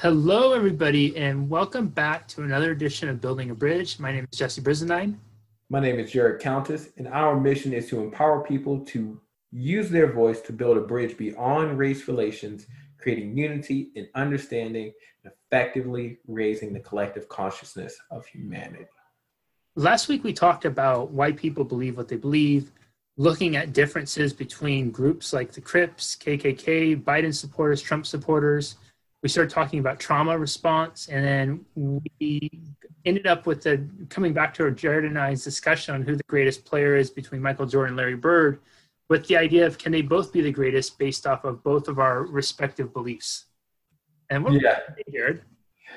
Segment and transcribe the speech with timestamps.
[0.00, 3.98] Hello, everybody, and welcome back to another edition of Building a Bridge.
[3.98, 5.16] My name is Jesse Brizendine.
[5.70, 9.18] My name is Jared Countess, and our mission is to empower people to
[9.52, 12.66] use their voice to build a bridge beyond race relations,
[12.98, 14.92] creating unity and understanding,
[15.24, 18.84] and effectively raising the collective consciousness of humanity.
[19.76, 22.70] Last week, we talked about why people believe what they believe,
[23.16, 28.76] looking at differences between groups like the Crips, KKK, Biden supporters, Trump supporters
[29.26, 32.48] we started talking about trauma response, and then we
[33.04, 36.22] ended up with the coming back to our Jared and I's discussion on who the
[36.28, 38.60] greatest player is between Michael Jordan and Larry Bird,
[39.08, 41.98] with the idea of can they both be the greatest based off of both of
[41.98, 43.46] our respective beliefs.
[44.30, 44.78] And what yeah.
[45.10, 45.42] Jared?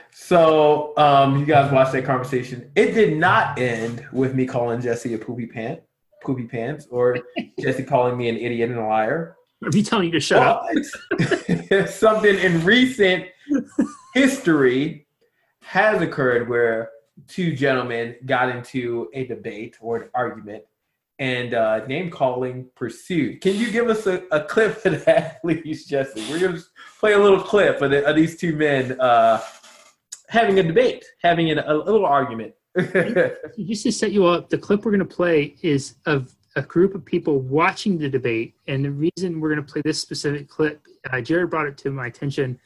[0.09, 2.71] So um, you guys watched that conversation.
[2.75, 5.81] It did not end with me calling Jesse a poopy pant,
[6.23, 7.20] poopy pants, or
[7.59, 9.35] Jesse calling me an idiot and a liar.
[9.63, 11.90] Are you telling you to shut but up?
[11.90, 13.26] something in recent
[14.13, 15.05] history
[15.62, 16.90] has occurred where
[17.27, 20.63] two gentlemen got into a debate or an argument
[21.20, 23.41] and uh, name calling pursued.
[23.41, 26.26] Can you give us a, a clip of that, please, Jesse?
[26.32, 26.63] We're going to
[26.99, 29.41] play a little clip of, the, of these two men uh,
[30.29, 32.54] having a debate, having an, a, a little argument.
[32.77, 36.95] Just to set you up, the clip we're going to play is of a group
[36.95, 38.55] of people watching the debate.
[38.67, 41.91] And the reason we're going to play this specific clip, uh, Jared brought it to
[41.91, 42.59] my attention,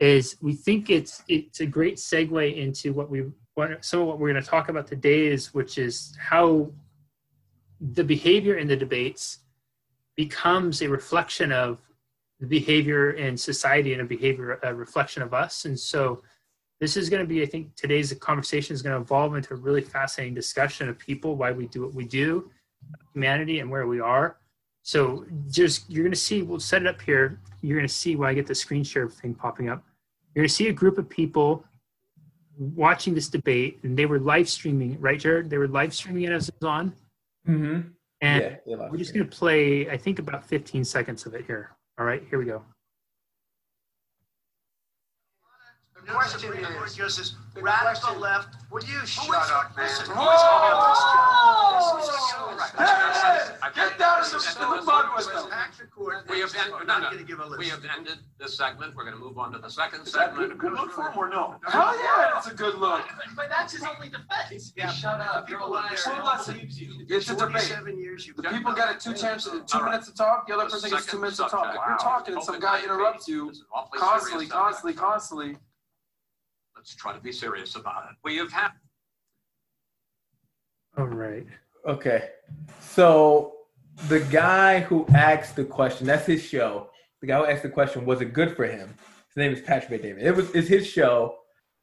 [0.00, 4.18] is we think it's it's a great segue into what we what some of what
[4.18, 6.70] we're going to talk about today is which is how
[7.80, 9.38] the behavior in the debates
[10.14, 11.80] becomes a reflection of
[12.40, 16.22] the behavior in society and a behavior a reflection of us and so
[16.78, 19.56] this is going to be i think today's conversation is going to evolve into a
[19.56, 22.50] really fascinating discussion of people why we do what we do
[23.12, 24.38] humanity and where we are.
[24.82, 26.42] So just you're going to see.
[26.42, 27.40] We'll set it up here.
[27.60, 29.82] You're going to see when I get the screen share thing popping up.
[30.34, 31.64] You're going to see a group of people
[32.58, 35.50] watching this debate, and they were live streaming, right, Jared?
[35.50, 36.94] They were live streaming it as it was on.
[37.48, 37.88] Mm-hmm.
[38.22, 41.76] And yeah, we're just going to play, I think, about 15 seconds of it here.
[41.98, 42.62] All right, here we go.
[45.94, 48.56] The question is, just this radical left.
[48.70, 49.86] Will you shut up, man?
[49.86, 51.96] Listen, who is oh!
[51.96, 52.06] this?
[52.06, 53.74] This is so right.
[53.74, 55.48] Get down in the mud with them.
[56.28, 56.86] We have ended.
[56.86, 57.56] No, no.
[57.58, 58.94] We have ended this segment.
[58.96, 60.58] We're going to move on to the second segment.
[60.58, 61.56] Good look for him or no?
[61.68, 63.02] Hell yeah, it's a good look.
[63.34, 64.72] But that's his only defense.
[64.76, 65.48] Yeah, shut up.
[65.48, 65.92] You're a liar.
[65.92, 66.06] It's
[67.30, 67.72] a debate.
[68.36, 70.46] The people got it two chances, two minutes to talk.
[70.48, 71.74] The other person gets two minutes to talk.
[71.74, 73.52] If you're talking and some guy interrupts you
[73.94, 75.56] constantly, constantly, constantly.
[76.86, 78.16] Let's try to be serious about it.
[78.22, 78.70] We have had.
[80.96, 81.44] All right.
[81.84, 82.28] Okay.
[82.78, 83.54] So
[84.06, 86.90] the guy who asked the question, that's his show.
[87.20, 88.94] The guy who asked the question, was it good for him?
[89.34, 90.22] His name is Patrick David.
[90.22, 91.38] It was it's his show,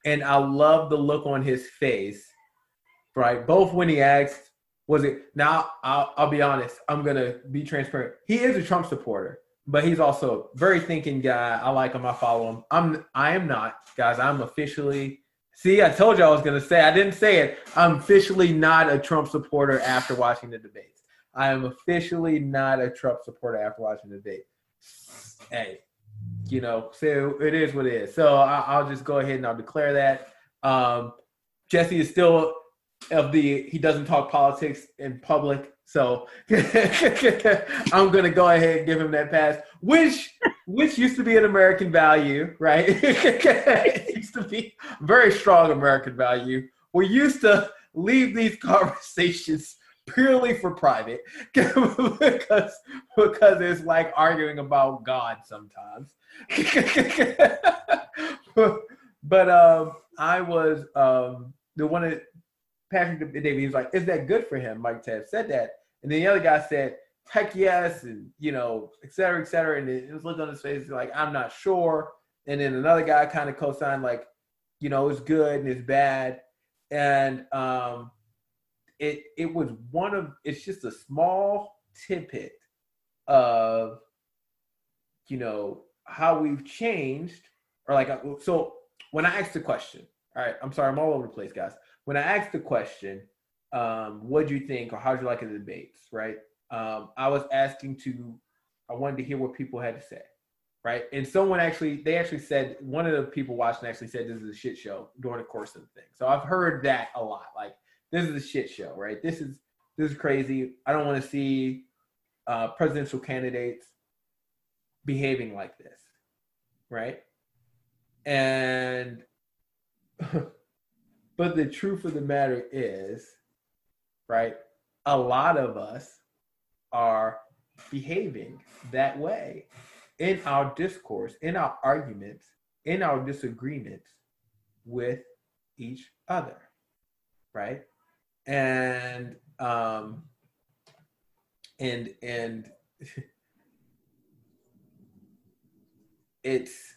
[0.06, 2.26] and I love the look on his face.
[3.14, 4.52] Right, both when he asked,
[4.88, 5.70] was it now?
[5.84, 6.78] I'll, I'll be honest.
[6.88, 8.14] I'm gonna be transparent.
[8.26, 11.60] He is a Trump supporter but he's also a very thinking guy.
[11.62, 12.06] I like him.
[12.06, 12.64] I follow him.
[12.72, 14.20] I'm I am not, guys.
[14.20, 15.22] I'm officially
[15.56, 15.82] see.
[15.82, 16.82] I told you I was gonna say.
[16.82, 17.60] I didn't say it.
[17.76, 21.04] I'm officially not a Trump supporter after watching the debates.
[21.36, 24.44] I am officially not a Trump supporter after watching the debate.
[25.50, 25.80] Hey,
[26.48, 28.14] you know, so it is what it is.
[28.14, 30.34] So I, will just go ahead and I'll declare that.
[30.62, 31.14] Um,
[31.70, 32.54] Jesse is still
[33.12, 39.00] of the he doesn't talk politics in public so I'm gonna go ahead and give
[39.00, 40.34] him that pass, which
[40.66, 42.86] which used to be an American value, right?
[42.88, 46.68] it used to be very strong American value.
[46.94, 51.22] We used to leave these conversations purely for private
[51.54, 52.74] because
[53.16, 56.14] because it's like arguing about God sometimes.
[59.24, 62.24] but um, I was um, the one that
[62.94, 65.72] Patrick David was like, "Is that good for him?" Mike Ted said that,
[66.04, 69.80] and then the other guy said, "Heck yes," and you know, et cetera, et cetera.
[69.80, 72.12] And it was looked on his face like, "I'm not sure."
[72.46, 74.26] And then another guy kind of co-signed like,
[74.80, 76.42] you know, it's good and it's bad,
[76.92, 78.12] and um,
[79.00, 82.54] it it was one of it's just a small tidbit
[83.28, 84.00] of
[85.28, 87.42] you know how we've changed
[87.88, 88.10] or like
[88.42, 88.76] so
[89.12, 90.06] when I asked the question,
[90.36, 91.74] all right, I'm sorry, I'm all over the place, guys
[92.06, 93.22] when I asked the question,
[93.72, 96.38] um, what do you think or how'd you like the debates, right?
[96.72, 98.36] Um, I was asking to,
[98.90, 100.22] I wanted to hear what people had to say,
[100.84, 101.06] right?
[101.12, 104.50] And someone actually, they actually said, one of the people watching actually said this is
[104.50, 106.10] a shit show during the course of the thing.
[106.14, 107.48] So I've heard that a lot.
[107.56, 107.76] Like,
[108.12, 109.22] this is a shit show, right?
[109.22, 109.56] This is,
[109.98, 110.74] this is crazy.
[110.86, 111.86] I don't want to see
[112.48, 113.88] uh, presidential candidates
[115.06, 116.00] behaving like this,
[116.90, 117.20] right?
[118.26, 119.24] And
[121.38, 123.26] but the truth of the matter is,
[124.28, 124.56] right?
[125.06, 126.20] A lot of us
[126.92, 127.40] are
[127.90, 129.66] behaving that way
[130.20, 132.46] in our discourse, in our arguments,
[132.86, 134.08] in our disagreements
[134.86, 135.20] with
[135.78, 136.58] each other,
[137.54, 137.82] right?
[138.46, 140.24] And um
[141.80, 142.70] and and
[146.44, 146.94] it's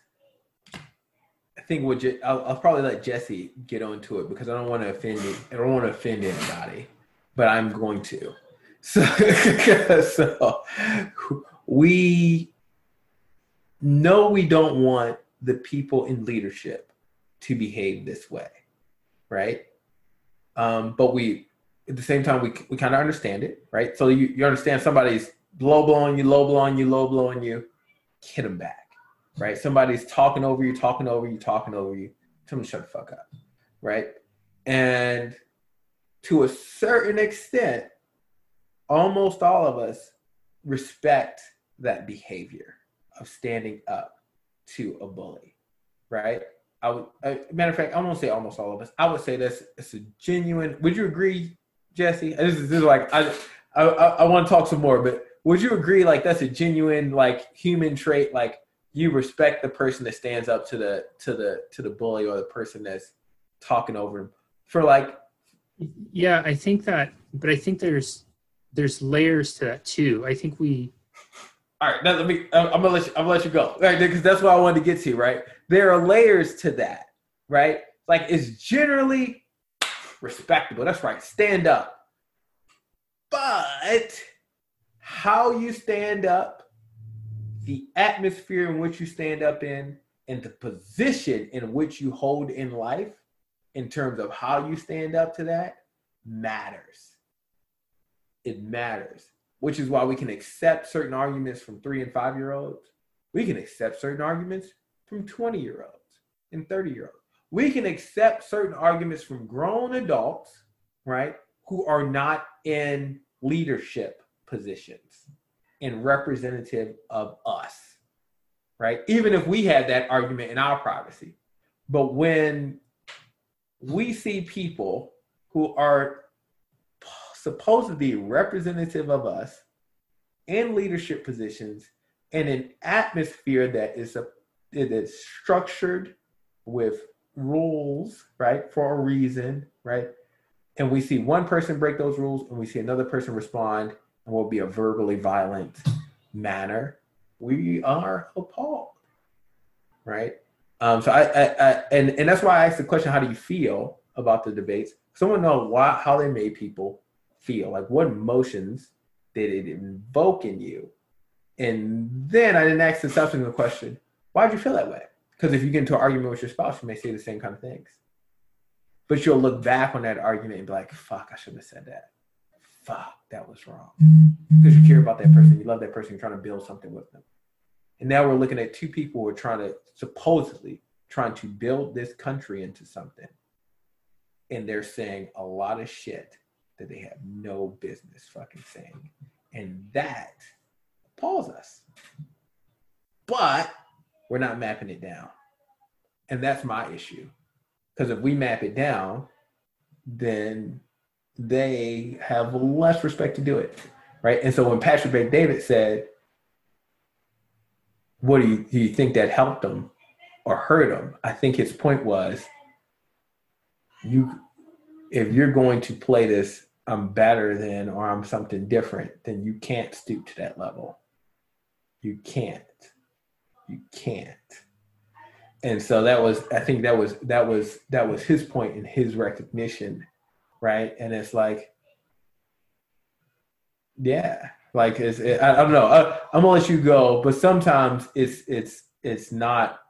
[1.67, 5.21] think I'll, I'll probably let Jesse get onto it because I don't want to offend
[5.51, 6.87] I don't want to offend anybody,
[7.35, 8.33] but I'm going to.
[8.83, 9.03] So,
[10.03, 10.63] so
[11.67, 12.53] we
[13.81, 16.93] know we don't want the people in leadership
[17.41, 18.49] to behave this way,
[19.29, 19.67] right?
[20.55, 21.49] Um, but we
[21.89, 23.97] at the same time we we kind of understand it, right?
[23.97, 27.65] So you, you understand somebody's low blowing you, low blowing you, low blowing you,
[28.25, 28.86] hit them back,
[29.39, 29.57] right?
[29.57, 32.11] Somebody's talking over you, talking over you, talking over you.
[32.47, 33.29] Tell to shut the fuck up,
[33.83, 34.09] right?
[34.67, 35.35] And
[36.25, 37.87] to a certain extent,
[38.89, 40.11] almost all of us
[40.65, 41.41] respect
[41.79, 42.75] that behavior
[43.21, 44.15] of standing up
[44.67, 45.57] to a bully,
[46.11, 46.43] right?
[46.83, 47.07] I would,
[47.53, 48.93] matter of fact, I won't say almost all of us.
[48.99, 50.77] I would say this it's a genuine.
[50.81, 51.57] Would you agree,
[51.95, 52.35] Jesse?
[52.35, 53.33] This is, this is like I,
[53.75, 57.13] I, I want to talk some more, but would you agree like that's a genuine
[57.13, 58.35] like human trait?
[58.35, 58.59] Like
[58.97, 62.39] you respect the person that stands up to the to the to the bully or
[62.39, 63.13] the person that's
[63.61, 64.31] talking over him
[64.65, 65.19] for like.
[66.13, 68.25] Yeah, I think that, but I think there's
[68.73, 70.25] there's layers to that too.
[70.27, 70.95] I think we.
[71.83, 72.47] All right, now let me.
[72.55, 73.13] I'm gonna let you.
[73.17, 73.99] I'm gonna let you go, right?
[73.99, 75.15] Because that's what I wanted to get to.
[75.15, 77.09] Right, there are layers to that.
[77.51, 79.45] Right, like it's generally
[80.23, 80.87] respectable.
[80.87, 81.23] That's right.
[81.23, 82.01] Stand up,
[83.31, 84.19] but
[85.01, 86.66] how you stand up,
[87.67, 89.99] the atmosphere in which you stand up in,
[90.29, 93.13] and the position in which you hold in life,
[93.75, 95.77] in terms of how you stand up to that,
[96.25, 97.17] matters
[98.47, 102.53] it matters, which is why we can accept certain arguments from three and five year
[102.53, 102.93] olds.
[103.35, 104.69] We can accept certain arguments
[105.07, 106.21] from 20 year olds
[106.53, 107.25] and 30 year olds.
[107.51, 110.53] We can accept certain arguments from grown adults,
[111.05, 111.35] right,
[111.69, 115.27] who are not in leadership positions
[115.81, 117.79] and representative of us,
[118.79, 119.01] right?
[119.09, 121.35] Even if we had that argument in our privacy.
[121.89, 122.81] But when
[123.81, 125.13] we see people
[125.51, 126.23] who are
[127.35, 129.63] supposed to be representative of us
[130.47, 131.89] in leadership positions
[132.33, 134.27] in an atmosphere that is a
[134.73, 136.17] it is structured
[136.65, 137.03] with
[137.37, 140.09] rules, right, for a reason, right?
[140.77, 143.97] And we see one person break those rules and we see another person respond
[144.27, 145.83] will be a verbally violent
[146.33, 146.99] manner.
[147.39, 148.91] We are appalled,
[150.05, 150.37] right?
[150.81, 153.29] Um, so I, I, I, and and that's why I asked the question: How do
[153.29, 154.93] you feel about the debates?
[155.15, 157.01] Someone know why how they made people
[157.41, 157.71] feel?
[157.71, 158.91] Like what emotions
[159.35, 160.91] did it invoke in you?
[161.59, 163.99] And then I didn't ask the subsequent question,
[164.33, 165.03] why did you feel that way?
[165.31, 167.41] Because if you get into an argument with your spouse, you may say the same
[167.41, 167.89] kind of things.
[169.09, 171.87] But you'll look back on that argument and be like, fuck, I shouldn't have said
[171.87, 172.11] that.
[172.87, 173.91] Fuck, that was wrong.
[174.01, 174.63] Mm-hmm.
[174.63, 176.95] Because you care about that person, you love that person, you're trying to build something
[176.95, 177.23] with them.
[177.99, 181.95] And now we're looking at two people who are trying to supposedly trying to build
[181.97, 183.27] this country into something.
[184.51, 186.37] And they're saying a lot of shit
[186.79, 189.11] that they have no business fucking saying.
[189.53, 190.37] And that
[191.07, 191.83] appalls us.
[193.27, 193.69] But
[194.31, 195.29] we're not mapping it down.
[196.29, 197.29] And that's my issue.
[197.97, 199.27] Because if we map it down,
[200.07, 200.81] then
[201.39, 203.79] they have less respect to do it.
[204.23, 204.41] Right.
[204.43, 206.09] And so when Patrick Bet-David said,
[208.21, 209.91] What do you do you think that helped them
[210.45, 211.17] or hurt them?
[211.23, 212.45] I think his point was
[214.03, 214.41] you
[215.11, 219.55] if you're going to play this I'm better than or I'm something different, then you
[219.55, 220.99] can't stoop to that level.
[222.01, 222.63] You can't.
[223.69, 224.31] You can't.
[225.65, 228.85] And so that was I think that was that was that was his point in
[228.85, 230.07] his recognition,
[230.61, 230.95] right?
[230.99, 231.73] And it's like
[233.99, 235.87] yeah, like it's it, I, I, don't know.
[235.87, 239.81] I, I'm gonna let you go, but sometimes it's it's it's not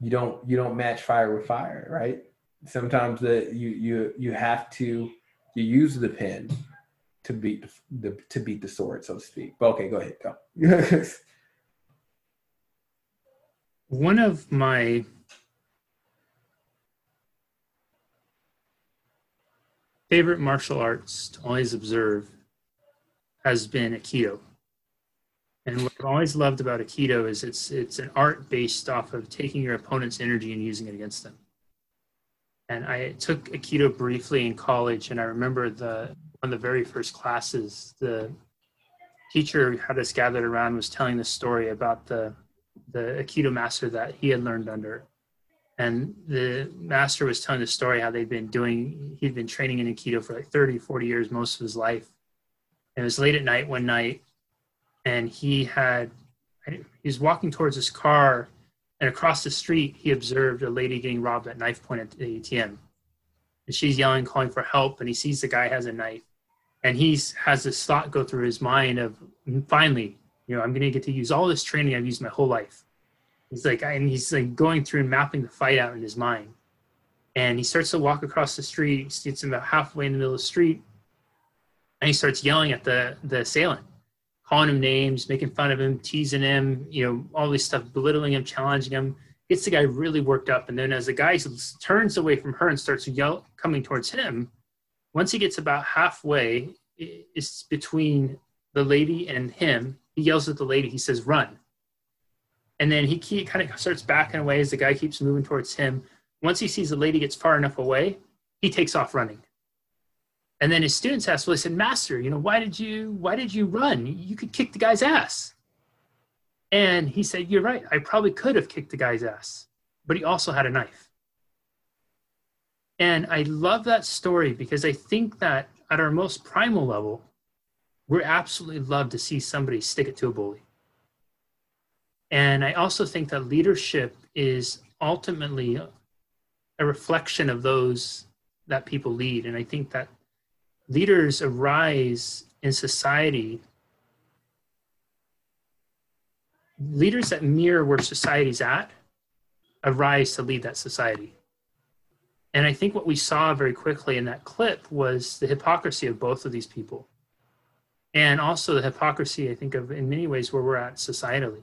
[0.00, 2.22] you don't you don't match fire with fire, right?
[2.66, 5.10] Sometimes that you you you have to
[5.54, 6.50] you use the pen
[7.24, 7.66] to beat
[8.00, 9.54] the to beat the sword, so to speak.
[9.58, 10.36] But okay, go ahead, go.
[13.88, 15.04] One of my
[20.10, 22.30] favorite martial arts to always observe
[23.44, 24.38] has been Aikido.
[25.66, 29.28] And what I've always loved about Aikido is it's it's an art based off of
[29.28, 31.38] taking your opponent's energy and using it against them.
[32.70, 36.84] And I took Aikido briefly in college, and I remember the one of the very
[36.84, 38.30] first classes, the
[39.32, 42.32] teacher had us gathered around was telling the story about the
[42.92, 45.04] the Aikido master that he had learned under.
[45.78, 49.94] And the master was telling the story how they'd been doing, he'd been training in
[49.94, 52.08] Aikido for like 30, 40 years, most of his life.
[52.96, 54.22] And it was late at night one night,
[55.04, 56.10] and he had,
[56.66, 58.48] he was walking towards his car,
[59.00, 62.40] and across the street, he observed a lady getting robbed at knife point at the
[62.40, 62.76] ATM.
[63.66, 66.22] And she's yelling, calling for help, and he sees the guy has a knife.
[66.82, 69.16] And he has this thought go through his mind of,
[69.48, 70.16] mm, finally,
[70.48, 72.48] you know, I'm going to get to use all this training I've used my whole
[72.48, 72.84] life.
[73.50, 76.48] He's like, and he's like going through and mapping the fight out in his mind.
[77.34, 79.18] And he starts to walk across the street.
[79.24, 80.82] Gets about halfway in the middle of the street,
[82.00, 83.86] and he starts yelling at the the assailant,
[84.44, 88.32] calling him names, making fun of him, teasing him, you know, all this stuff, belittling
[88.32, 89.16] him, challenging him.
[89.48, 91.38] Gets the guy really worked up, and then as the guy
[91.80, 94.50] turns away from her and starts yell coming towards him,
[95.14, 98.38] once he gets about halfway, it's between
[98.74, 100.88] the lady and him he yells at the lady.
[100.90, 101.58] He says, "Run!"
[102.80, 105.74] And then he, he kind of starts backing away as the guy keeps moving towards
[105.74, 106.02] him.
[106.42, 108.18] Once he sees the lady gets far enough away,
[108.60, 109.42] he takes off running.
[110.60, 113.36] And then his students ask, "Well, he said, Master, you know, why did you why
[113.36, 114.06] did you run?
[114.06, 115.54] You could kick the guy's ass."
[116.72, 117.84] And he said, "You're right.
[117.90, 119.68] I probably could have kicked the guy's ass,
[120.06, 121.10] but he also had a knife."
[122.98, 127.22] And I love that story because I think that at our most primal level,
[128.08, 130.62] we're absolutely love to see somebody stick it to a bully.
[132.30, 135.80] And I also think that leadership is ultimately
[136.78, 138.26] a reflection of those
[138.66, 139.46] that people lead.
[139.46, 140.08] And I think that
[140.88, 143.60] leaders arise in society,
[146.78, 148.90] leaders that mirror where society's at
[149.84, 151.34] arise to lead that society.
[152.52, 156.18] And I think what we saw very quickly in that clip was the hypocrisy of
[156.18, 157.06] both of these people
[158.14, 161.62] and also the hypocrisy i think of in many ways where we're at societally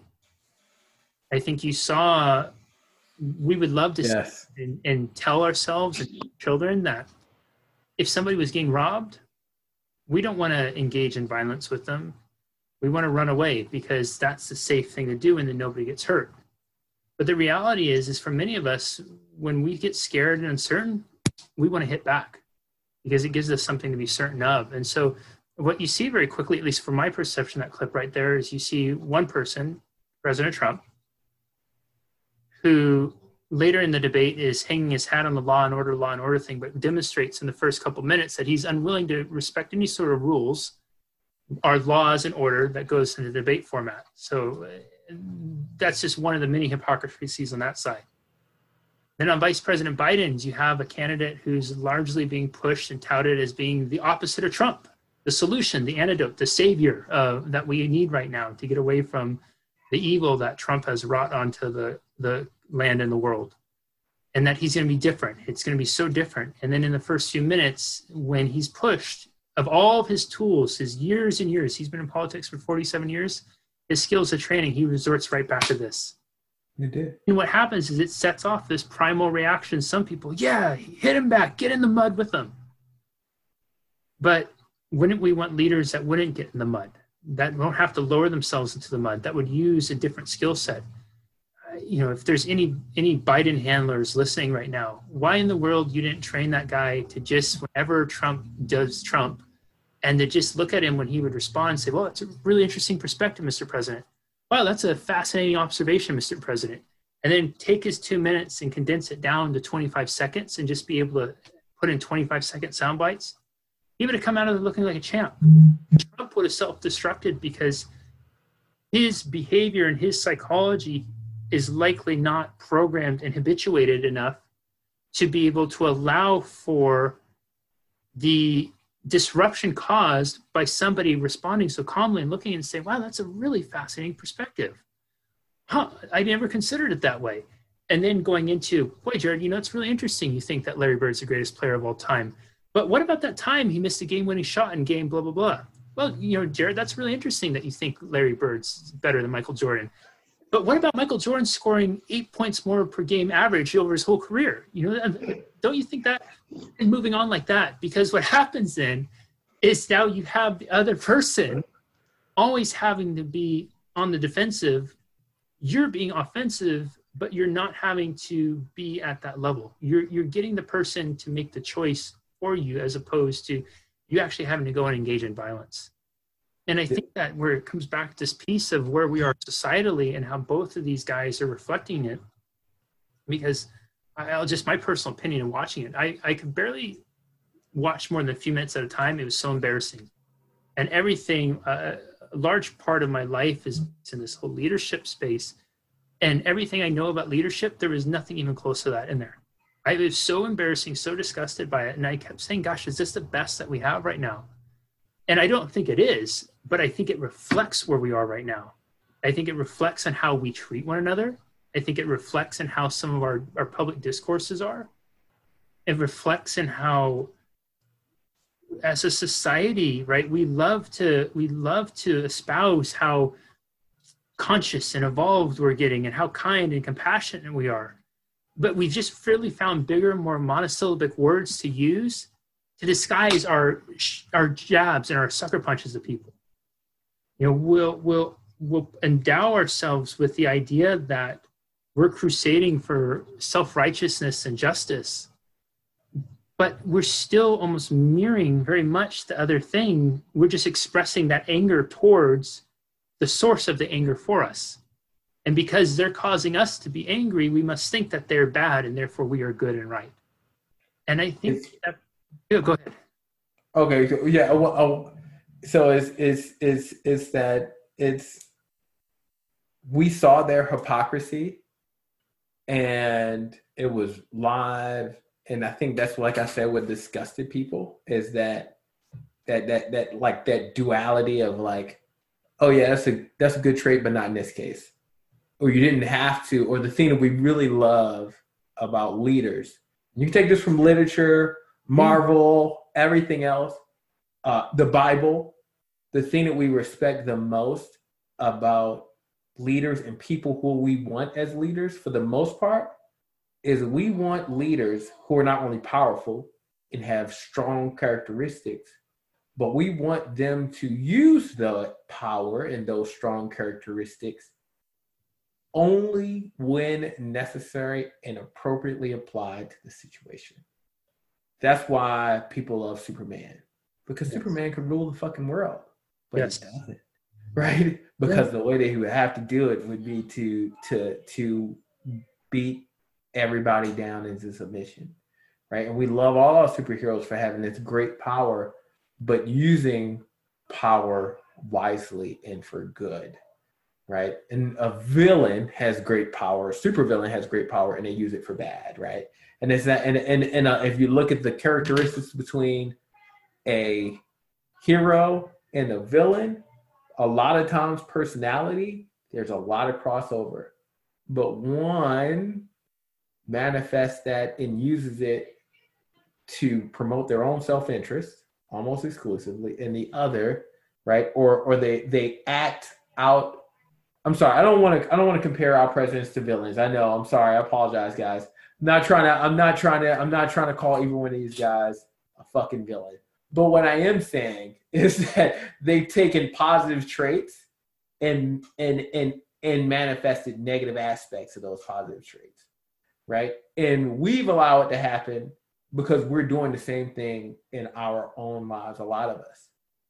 [1.36, 2.46] i think you saw
[3.40, 4.48] we would love to yes.
[4.58, 7.08] and, and, tell ourselves and children that
[7.98, 9.20] if somebody was getting robbed
[10.08, 12.14] we don't want to engage in violence with them.
[12.82, 15.86] We want to run away because that's the safe thing to do and then nobody
[15.86, 16.34] gets hurt.
[17.18, 19.02] But the reality is is for many of us
[19.38, 21.06] when we get scared and uncertain
[21.58, 22.42] we want to hit back
[23.04, 24.74] because it gives us something to be certain of.
[24.74, 25.16] And so
[25.58, 28.52] what you see very quickly, at least from my perception, that clip right there is
[28.52, 29.82] you see one person,
[30.22, 30.84] President Trump,
[32.66, 33.14] who
[33.52, 36.20] later in the debate is hanging his hat on the law and order, law and
[36.20, 39.86] order thing, but demonstrates in the first couple minutes that he's unwilling to respect any
[39.86, 40.74] sort of rules
[41.64, 44.08] or laws and order that goes in the debate format.
[44.16, 45.14] So uh,
[45.78, 48.02] that's just one of the many hypocrisies on that side.
[49.20, 53.40] Then on Vice President Biden's, you have a candidate who's largely being pushed and touted
[53.40, 54.88] as being the opposite of Trump
[55.24, 59.02] the solution, the antidote, the savior uh, that we need right now to get away
[59.02, 59.40] from
[59.92, 63.56] the evil that Trump has wrought onto the, the land in the world.
[64.34, 65.38] And that he's going to be different.
[65.48, 66.56] It's going to be so different.
[66.62, 70.78] And then in the first few minutes, when he's pushed, of all of his tools,
[70.78, 73.44] his years and years, he's been in politics for 47 years,
[73.88, 76.16] his skills of training, he resorts right back to this.
[76.78, 77.16] You did.
[77.28, 79.82] And what happens is it sets off this primal reaction.
[79.82, 82.52] Some people, yeah, hit him back, get in the mud with him.
[84.20, 84.52] But
[84.92, 86.92] wouldn't we want leaders that wouldn't get in the mud,
[87.28, 90.56] that don't have to lower themselves into the mud, that would use a different skill
[90.56, 90.84] set?
[91.84, 95.92] You know, if there's any any Biden handlers listening right now, why in the world
[95.92, 99.44] you didn't train that guy to just whenever Trump does Trump,
[100.04, 102.64] and to just look at him when he would respond say, "Well, it's a really
[102.64, 103.68] interesting perspective, Mr.
[103.68, 104.06] President."
[104.52, 106.40] Wow, that's a fascinating observation, Mr.
[106.40, 106.84] President.
[107.24, 110.86] And then take his two minutes and condense it down to 25 seconds and just
[110.86, 111.36] be able to
[111.80, 113.36] put in 25 second sound bites
[113.98, 115.36] he would have come out of it looking like a champ.
[116.16, 117.86] Trump would have self destructed because
[118.92, 121.06] his behavior and his psychology
[121.52, 124.38] is likely not programmed and habituated enough
[125.14, 127.20] to be able to allow for
[128.16, 128.72] the
[129.08, 133.62] disruption caused by somebody responding so calmly and looking and saying, wow, that's a really
[133.62, 134.76] fascinating perspective.
[135.68, 137.44] Huh, I never considered it that way.
[137.90, 140.34] And then going into, boy, Jared, you know, it's really interesting.
[140.34, 142.36] You think that Larry Bird's the greatest player of all time.
[142.74, 145.32] But what about that time he missed a game winning shot in game blah, blah,
[145.32, 145.62] blah?
[145.96, 149.54] Well, you know, Jared, that's really interesting that you think Larry Bird's better than Michael
[149.54, 149.90] Jordan.
[150.56, 154.18] But what about Michael Jordan scoring eight points more per game average over his whole
[154.18, 154.68] career?
[154.72, 156.22] You know, don't you think that?
[156.80, 159.10] And moving on like that, because what happens then
[159.62, 161.62] is now you have the other person
[162.38, 164.96] always having to be on the defensive,
[165.60, 169.76] you're being offensive, but you're not having to be at that level.
[169.82, 173.62] You're you're getting the person to make the choice for you as opposed to
[174.08, 175.92] you actually having to go and engage in violence.
[176.68, 179.36] And I think that where it comes back to this piece of where we are
[179.48, 182.20] societally and how both of these guys are reflecting it,
[183.28, 183.68] because
[184.18, 187.00] I'll just my personal opinion in watching it, I, I could barely
[187.74, 189.20] watch more than a few minutes at a time.
[189.20, 190.10] It was so embarrassing.
[190.78, 191.98] And everything, uh,
[192.32, 193.82] a large part of my life is
[194.12, 195.56] in this whole leadership space.
[196.22, 199.38] And everything I know about leadership, there was nothing even close to that in there.
[199.86, 201.98] I was so embarrassing, so disgusted by it.
[201.98, 204.46] And I kept saying, gosh, is this the best that we have right now?
[205.28, 208.46] And I don't think it is, but I think it reflects where we are right
[208.46, 208.74] now.
[209.24, 211.38] I think it reflects on how we treat one another.
[211.76, 214.90] I think it reflects on how some of our, our public discourses are.
[215.86, 217.30] It reflects in how
[218.84, 223.36] as a society, right, we love to we love to espouse how
[224.38, 227.96] conscious and evolved we're getting and how kind and compassionate we are.
[228.58, 232.28] But we've just fairly found bigger, more monosyllabic words to use
[232.80, 233.84] to disguise our
[234.34, 236.35] our jabs and our sucker punches of people.
[237.40, 241.46] You know, we'll we'll we'll endow ourselves with the idea that
[241.96, 245.30] we're crusading for self-righteousness and justice
[246.58, 250.22] but we're still almost mirroring very much the other thing.
[250.34, 252.62] We're just expressing that anger towards
[253.20, 254.78] the source of the anger for us.
[255.46, 258.98] And because they're causing us to be angry we must think that they're bad and
[258.98, 260.12] therefore we are good and right.
[261.08, 261.96] And i think It's- that
[262.50, 262.94] yeah, go ahead.
[263.76, 264.52] Okay, yeah.
[264.52, 265.12] Well,
[265.66, 268.46] so is is is is that it's
[269.90, 271.60] we saw their hypocrisy,
[272.68, 278.34] and it was live, and I think that's like I said, what disgusted people is
[278.34, 278.78] that
[279.48, 282.02] that that that like that duality of like,
[282.60, 284.92] oh yeah, that's a that's a good trait, but not in this case,
[285.60, 288.36] or you didn't have to, or the thing that we really love
[288.78, 289.80] about leaders.
[290.16, 291.58] You can take this from literature,
[291.88, 293.74] Marvel, everything else
[294.46, 295.55] uh, the Bible,
[296.16, 297.98] the thing that we respect the most
[298.40, 299.08] about
[299.58, 302.92] leaders and people who we want as leaders, for the most part,
[303.64, 306.48] is we want leaders who are not only powerful
[306.94, 308.90] and have strong characteristics,
[309.58, 314.52] but we want them to use the power and those strong characteristics
[315.74, 320.56] only when necessary and appropriately applied to the situation.
[321.60, 323.62] That's why people love Superman
[324.08, 324.36] because Yes.
[324.36, 325.82] Superman could rule the fucking world,
[326.32, 326.60] but Yes.
[326.60, 327.00] he doesn't,
[327.54, 328.02] right?
[328.20, 331.78] Because the way that he would have to do it would be to to to
[332.50, 332.88] beat
[333.34, 335.14] everybody down into submission,
[335.70, 335.88] right?
[335.88, 338.74] And we love all our superheroes for having this great power,
[339.20, 340.24] but using
[340.72, 341.38] power
[341.70, 343.38] wisely and for good,
[344.08, 344.36] right?
[344.52, 348.46] And a villain has great power, a supervillain has great power, and they use it
[348.46, 349.26] for bad, right?
[349.62, 352.96] And it's that, and and and uh, if you look at the characteristics between
[353.68, 354.20] a
[354.84, 356.64] hero and a villain,
[357.20, 360.70] a lot of times personality, there's a lot of crossover.
[361.30, 362.64] But one
[363.48, 365.58] manifests that and uses it
[366.48, 370.66] to promote their own self-interest almost exclusively, and the other,
[371.06, 371.30] right?
[371.36, 373.64] Or or they they act out.
[374.26, 376.78] I'm sorry, I don't want to I don't want to compare our presidents to villains.
[376.78, 378.44] I know, I'm sorry, I apologize, guys.
[378.44, 381.34] I'm not trying to I'm not trying to I'm not trying to call either one
[381.34, 382.06] of these guys
[382.40, 383.18] a fucking villain.
[383.56, 387.56] But what I am saying is that they've taken positive traits
[388.22, 392.66] and and and and manifested negative aspects of those positive traits,
[393.28, 393.54] right?
[393.78, 395.52] And we've allowed it to happen
[395.96, 399.00] because we're doing the same thing in our own lives.
[399.00, 399.70] A lot of us,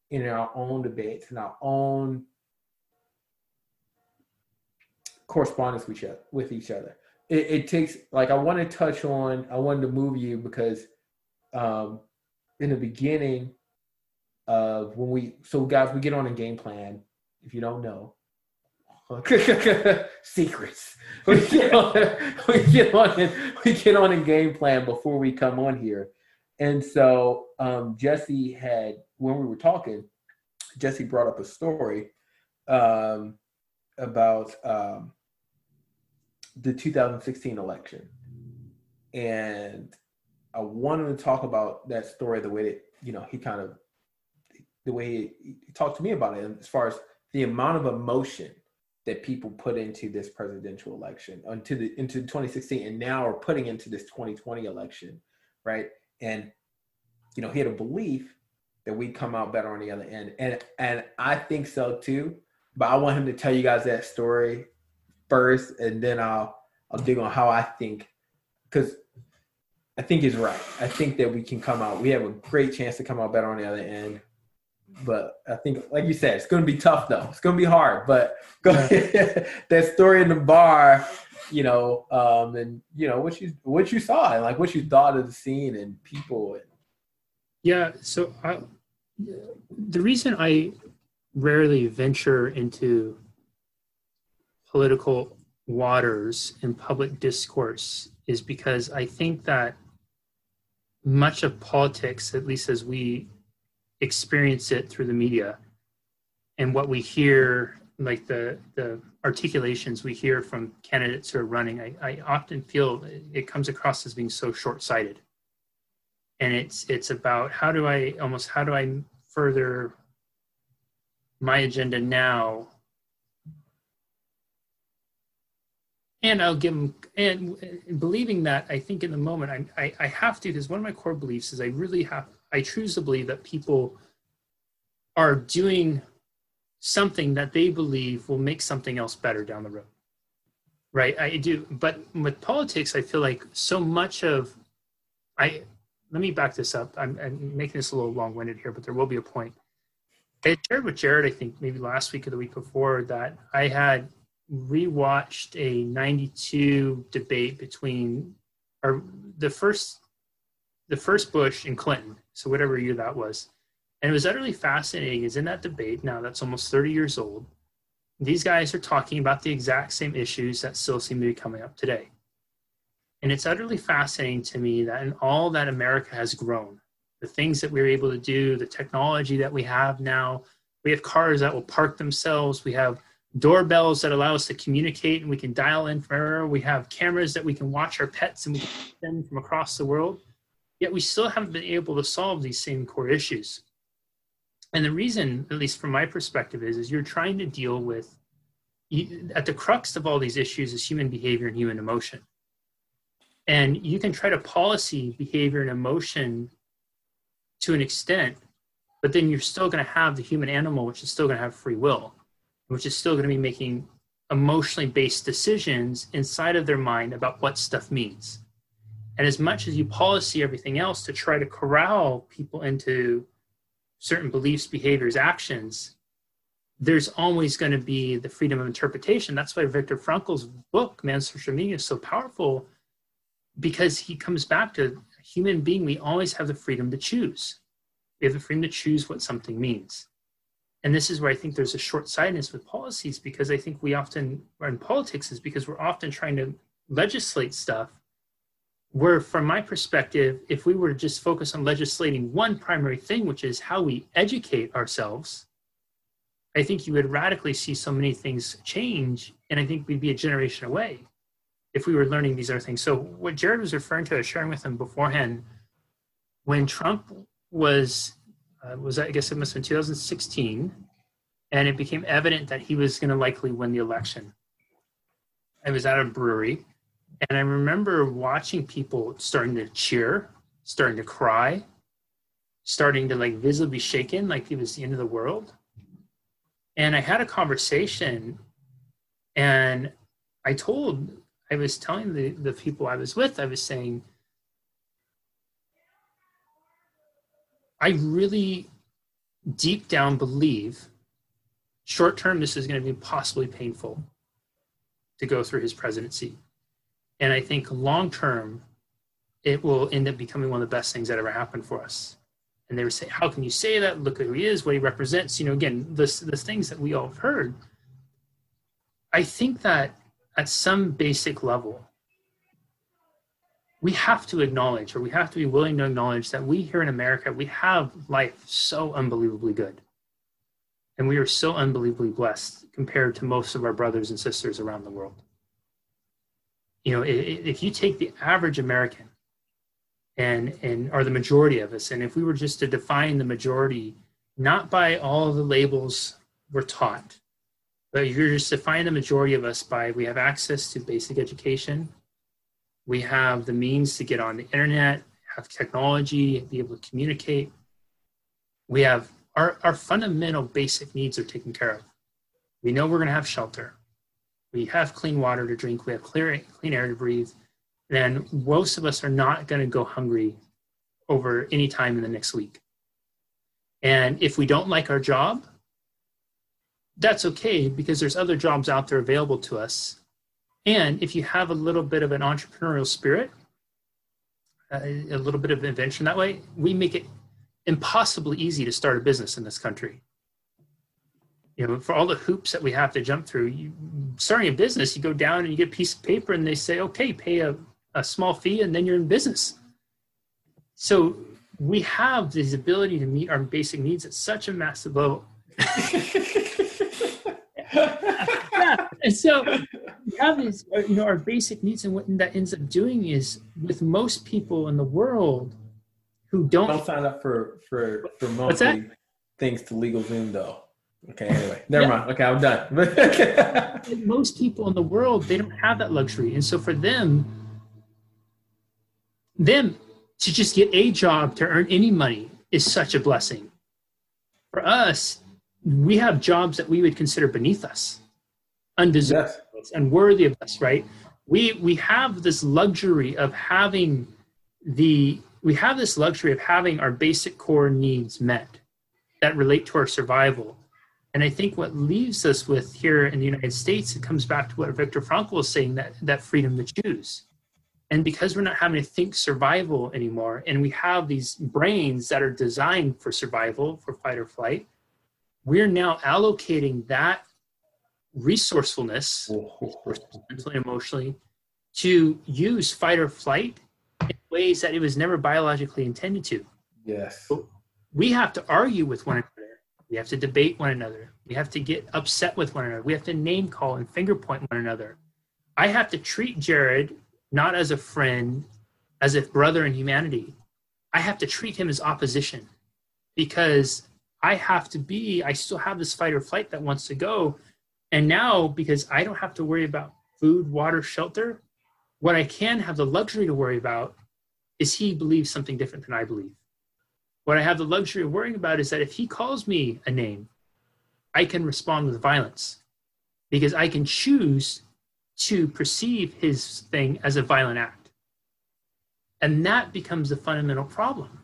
[0.10, 2.26] in our own debates, in our own
[5.28, 6.20] correspondence with each other.
[6.32, 6.98] With each other.
[7.30, 9.48] It, it takes like I want to touch on.
[9.52, 10.88] I wanted to move you because
[11.54, 12.00] um,
[12.60, 13.52] in the beginning
[14.48, 17.02] of when we so guys we get on a game plan
[17.46, 18.16] if you don't know.
[20.24, 20.96] Secrets.
[21.28, 21.94] We get on
[22.48, 23.32] we get on
[23.64, 26.10] we get on a game plan before we come on here.
[26.60, 30.06] And so um, jesse had when we were talking
[30.78, 32.08] jesse brought up a story
[32.68, 33.38] um,
[33.98, 35.12] about um,
[36.56, 38.08] the 2016 election.
[39.14, 39.94] And
[40.56, 43.78] I wanted to talk about that story the way that you know he kind of
[44.86, 47.00] the way he, he talked to me about it as far as
[47.34, 48.52] the amount of emotion
[49.06, 53.68] that people put into this presidential election into the into 2016 and now are putting
[53.68, 55.20] into this 2020 election
[55.66, 55.90] right?
[56.22, 56.52] And
[57.36, 58.34] you know he had a belief
[58.86, 62.36] that we'd come out better on the other end and and I think so too.
[62.78, 64.66] But I want him to tell you guys that story
[65.30, 66.58] first, and then I'll
[66.92, 68.08] I'll dig on how I think
[68.70, 68.96] because
[69.98, 70.60] I think he's right.
[70.80, 72.02] I think that we can come out.
[72.02, 74.20] We have a great chance to come out better on the other end.
[75.04, 77.28] But I think, like you said, it's going to be tough though.
[77.30, 78.06] It's going to be hard.
[78.06, 81.08] But go that story in the bar,
[81.50, 84.84] you know, um, and you know what you what you saw and like what you
[84.84, 86.56] thought of the scene and people.
[86.56, 86.64] And...
[87.64, 87.92] Yeah.
[88.02, 88.60] So I,
[89.18, 90.72] the reason I
[91.34, 93.18] rarely venture into
[94.70, 99.76] political waters in public discourse is because I think that
[101.06, 103.28] much of politics, at least as we
[104.02, 105.58] experience it through the media,
[106.58, 111.80] and what we hear, like the the articulations we hear from candidates who are running,
[111.80, 115.22] I, I often feel it comes across as being so short sighted.
[116.40, 119.94] And it's it's about how do I almost how do I further
[121.40, 122.68] my agenda now
[126.32, 127.58] and I'll give them and,
[128.00, 130.84] believing that I think in the moment I, I, I have to because one of
[130.84, 133.98] my core beliefs is I really have I choose to believe that people
[135.16, 136.02] are doing
[136.80, 139.86] something that they believe will make something else better down the road.
[140.94, 141.20] Right?
[141.20, 144.54] I do but with politics I feel like so much of
[145.38, 145.62] I
[146.12, 146.94] let me back this up.
[146.98, 149.54] I'm, I'm making this a little long-winded here but there will be a point.
[150.46, 153.68] I shared with Jared I think maybe last week or the week before that I
[153.68, 154.08] had
[154.52, 158.36] rewatched a 92 debate between
[158.84, 159.04] or
[159.38, 160.00] the first
[160.88, 163.50] the first Bush and Clinton, so whatever year that was.
[164.02, 167.46] And it was utterly fascinating is in that debate, now that's almost 30 years old,
[168.20, 171.62] these guys are talking about the exact same issues that still seem to be coming
[171.62, 172.10] up today.
[173.22, 176.80] And it's utterly fascinating to me that in all that America has grown,
[177.22, 180.44] the things that we're able to do, the technology that we have now,
[180.84, 183.02] we have cars that will park themselves, we have
[183.38, 187.34] doorbells that allow us to communicate and we can dial in from We have cameras
[187.34, 190.22] that we can watch our pets and we can see them from across the world.
[190.80, 193.62] Yet we still haven't been able to solve these same core issues.
[194.74, 198.18] And the reason, at least from my perspective, is, is you're trying to deal with
[199.36, 202.22] at the crux of all these issues is human behavior and human emotion.
[203.48, 206.50] And you can try to policy behavior and emotion
[207.62, 208.38] to an extent,
[209.02, 211.44] but then you're still going to have the human animal, which is still going to
[211.44, 212.14] have free will
[212.68, 213.88] which is still going to be making
[214.32, 218.40] emotionally based decisions inside of their mind about what stuff means.
[219.18, 223.26] And as much as you policy everything else to try to corral people into
[224.00, 225.96] certain beliefs, behaviors, actions,
[226.80, 229.36] there's always going to be the freedom of interpretation.
[229.36, 232.66] That's why Viktor Frankl's book, Man's Search for Meaning, is so powerful
[233.60, 237.62] because he comes back to a human being, we always have the freedom to choose.
[238.20, 240.08] We have the freedom to choose what something means
[240.86, 243.82] and this is where I think there's a short sightedness with policies because I think
[243.82, 246.54] we often, or in politics, is because we're often trying to
[246.90, 247.90] legislate stuff.
[248.92, 253.26] Where, from my perspective, if we were to just focus on legislating one primary thing,
[253.26, 255.48] which is how we educate ourselves,
[256.56, 259.34] I think you would radically see so many things change.
[259.50, 261.00] And I think we'd be a generation away
[261.74, 262.80] if we were learning these other things.
[262.80, 265.44] So, what Jared was referring to, I was sharing with him beforehand,
[266.44, 267.12] when Trump
[267.50, 268.14] was
[268.66, 270.74] uh, was I guess it must have been 2016,
[271.52, 274.34] and it became evident that he was going to likely win the election.
[275.66, 276.66] I was at a brewery,
[277.30, 280.30] and I remember watching people starting to cheer,
[280.64, 281.64] starting to cry,
[282.64, 285.54] starting to like visibly shaken, like it was the end of the world.
[286.78, 288.38] And I had a conversation,
[289.36, 289.92] and
[290.44, 291.10] I told,
[291.52, 294.04] I was telling the, the people I was with, I was saying,
[297.86, 298.68] I really
[299.58, 300.86] deep down believe
[301.84, 304.02] short term this is going to be possibly painful
[305.20, 306.36] to go through his presidency.
[307.20, 308.64] And I think long term,
[309.44, 312.18] it will end up becoming one of the best things that ever happened for us.
[312.72, 314.02] And they would say, How can you say that?
[314.02, 315.40] Look at who he is, what he represents.
[315.40, 317.54] You know, again, the, the things that we all have heard.
[319.14, 319.92] I think that
[320.36, 321.88] at some basic level,
[323.86, 326.82] we have to acknowledge or we have to be willing to acknowledge that we here
[326.82, 329.80] in America, we have life so unbelievably good.
[330.98, 334.86] And we are so unbelievably blessed compared to most of our brothers and sisters around
[334.86, 335.22] the world.
[336.84, 339.08] You know, if you take the average American
[340.18, 343.24] and, and are the majority of us, and if we were just to define the
[343.24, 343.94] majority,
[344.36, 346.16] not by all the labels
[346.52, 347.20] we're taught,
[347.94, 350.80] but if you're just to define the majority of us by we have access to
[350.80, 351.88] basic education,
[352.86, 355.02] we have the means to get on the internet,
[355.36, 357.52] have technology, be able to communicate.
[358.68, 361.84] We have our, our fundamental basic needs are taken care of.
[362.64, 363.76] we know we're going to have shelter,
[364.54, 367.30] we have clean water to drink, we have clear, clean air to breathe,
[367.90, 370.36] then most of us are not going to go hungry
[371.10, 372.60] over any time in the next week.
[373.84, 375.46] And if we don't like our job,
[376.98, 380.00] that's okay because there's other jobs out there available to us.
[380.66, 383.30] And if you have a little bit of an entrepreneurial spirit,
[384.72, 387.06] uh, a little bit of invention that way, we make it
[387.68, 390.02] impossibly easy to start a business in this country.
[391.56, 393.72] You know, for all the hoops that we have to jump through, you,
[394.18, 396.56] starting a business, you go down and you get a piece of paper and they
[396.56, 397.56] say, okay, pay a,
[397.94, 399.60] a small fee and then you're in business.
[400.74, 401.16] So
[401.60, 405.26] we have this ability to meet our basic needs at such a massive level.
[409.06, 409.44] and so
[410.06, 413.06] we have these, uh, you know, our basic needs, and what that ends up doing
[413.08, 415.56] is with most people in the world
[416.32, 418.90] who don't, Don't sign up for for for monthly
[419.40, 420.64] things to LegalZoom though.
[421.12, 421.90] Okay, anyway, never Yeah.
[421.90, 422.12] mind.
[422.12, 424.06] Okay, I'm done.
[424.06, 427.24] most people in the world they don't have that luxury, and so for them,
[429.38, 429.78] them
[430.20, 433.52] to just get a job to earn any money is such a blessing.
[434.52, 435.20] For us,
[435.64, 438.00] we have jobs that we would consider beneath us,
[438.78, 439.30] undeserved.
[439.30, 439.42] yes.
[439.54, 440.86] it's unworthy of us, right?
[441.28, 444.08] We we have this luxury of having
[444.66, 448.48] the we have this luxury of having our basic core needs met
[449.22, 450.58] that relate to our survival.
[451.14, 454.50] And I think what leaves us with here in the United States, it comes back
[454.50, 457.24] to what Viktor Frankl was saying that that freedom to choose.
[457.92, 462.22] And because we're not having to think survival anymore, and we have these brains that
[462.22, 464.68] are designed for survival, for fight or flight,
[465.46, 467.26] we're now allocating that
[468.16, 469.74] resourcefulness oh.
[470.30, 471.16] mentally emotionally
[471.74, 473.60] to use fight or flight
[474.02, 476.46] in ways that it was never biologically intended to.
[476.86, 477.30] Yes.
[477.94, 479.60] We have to argue with one another.
[479.90, 481.12] We have to debate one another.
[481.28, 482.82] We have to get upset with one another.
[482.82, 484.98] We have to name call and finger point one another.
[485.58, 486.96] I have to treat Jared
[487.32, 488.46] not as a friend,
[489.02, 490.34] as a brother in humanity.
[490.94, 492.48] I have to treat him as opposition
[493.16, 493.84] because
[494.22, 497.38] I have to be, I still have this fight or flight that wants to go.
[497.96, 501.42] And now, because I don't have to worry about food, water, shelter,
[502.02, 503.96] what I can have the luxury to worry about
[504.60, 506.36] is he believes something different than I believe.
[507.24, 509.92] What I have the luxury of worrying about is that if he calls me a
[509.92, 510.28] name,
[511.14, 512.58] I can respond with violence
[513.30, 514.64] because I can choose
[515.20, 517.92] to perceive his thing as a violent act.
[519.22, 521.22] And that becomes the fundamental problem.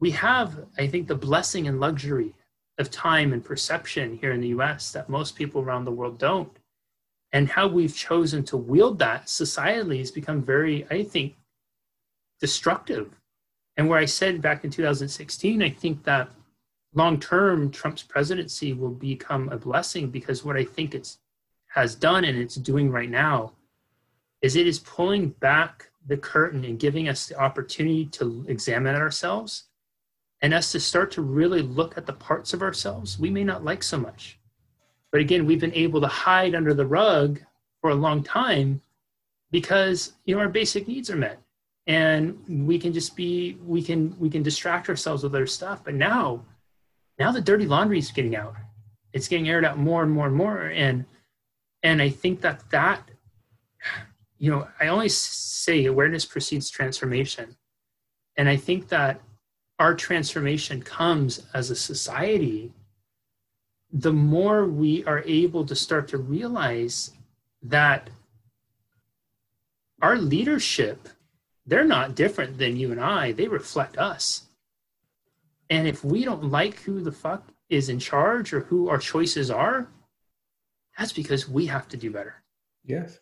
[0.00, 2.34] We have, I think, the blessing and luxury
[2.78, 6.54] of time and perception here in the US that most people around the world don't.
[7.32, 11.36] And how we've chosen to wield that societally has become very, I think,
[12.40, 13.10] destructive.
[13.76, 16.30] And where I said back in 2016, I think that
[16.94, 21.18] long term Trump's presidency will become a blessing because what I think it's
[21.68, 23.52] has done and it's doing right now
[24.40, 29.64] is it is pulling back the curtain and giving us the opportunity to examine ourselves
[30.42, 33.64] and us to start to really look at the parts of ourselves we may not
[33.64, 34.38] like so much.
[35.12, 37.40] But again, we've been able to hide under the rug
[37.80, 38.82] for a long time
[39.50, 41.40] because you know our basic needs are met.
[41.86, 45.84] And we can just be we can we can distract ourselves with other stuff.
[45.84, 46.44] But now
[47.18, 48.54] now the dirty laundry is getting out.
[49.12, 50.62] It's getting aired out more and more and more.
[50.62, 51.04] And
[51.82, 53.08] and i think that that
[54.38, 57.56] you know i always say awareness precedes transformation.
[58.36, 59.20] And i think that
[59.78, 62.72] our transformation comes as a society
[63.92, 67.12] the more we are able to start to realize
[67.62, 68.10] that
[70.02, 71.08] our leadership
[71.66, 73.32] they're not different than you and I.
[73.32, 74.44] They reflect us.
[75.68, 79.50] And if we don't like who the fuck is in charge or who our choices
[79.50, 79.88] are,
[80.96, 82.36] that's because we have to do better.
[82.84, 83.18] Yes.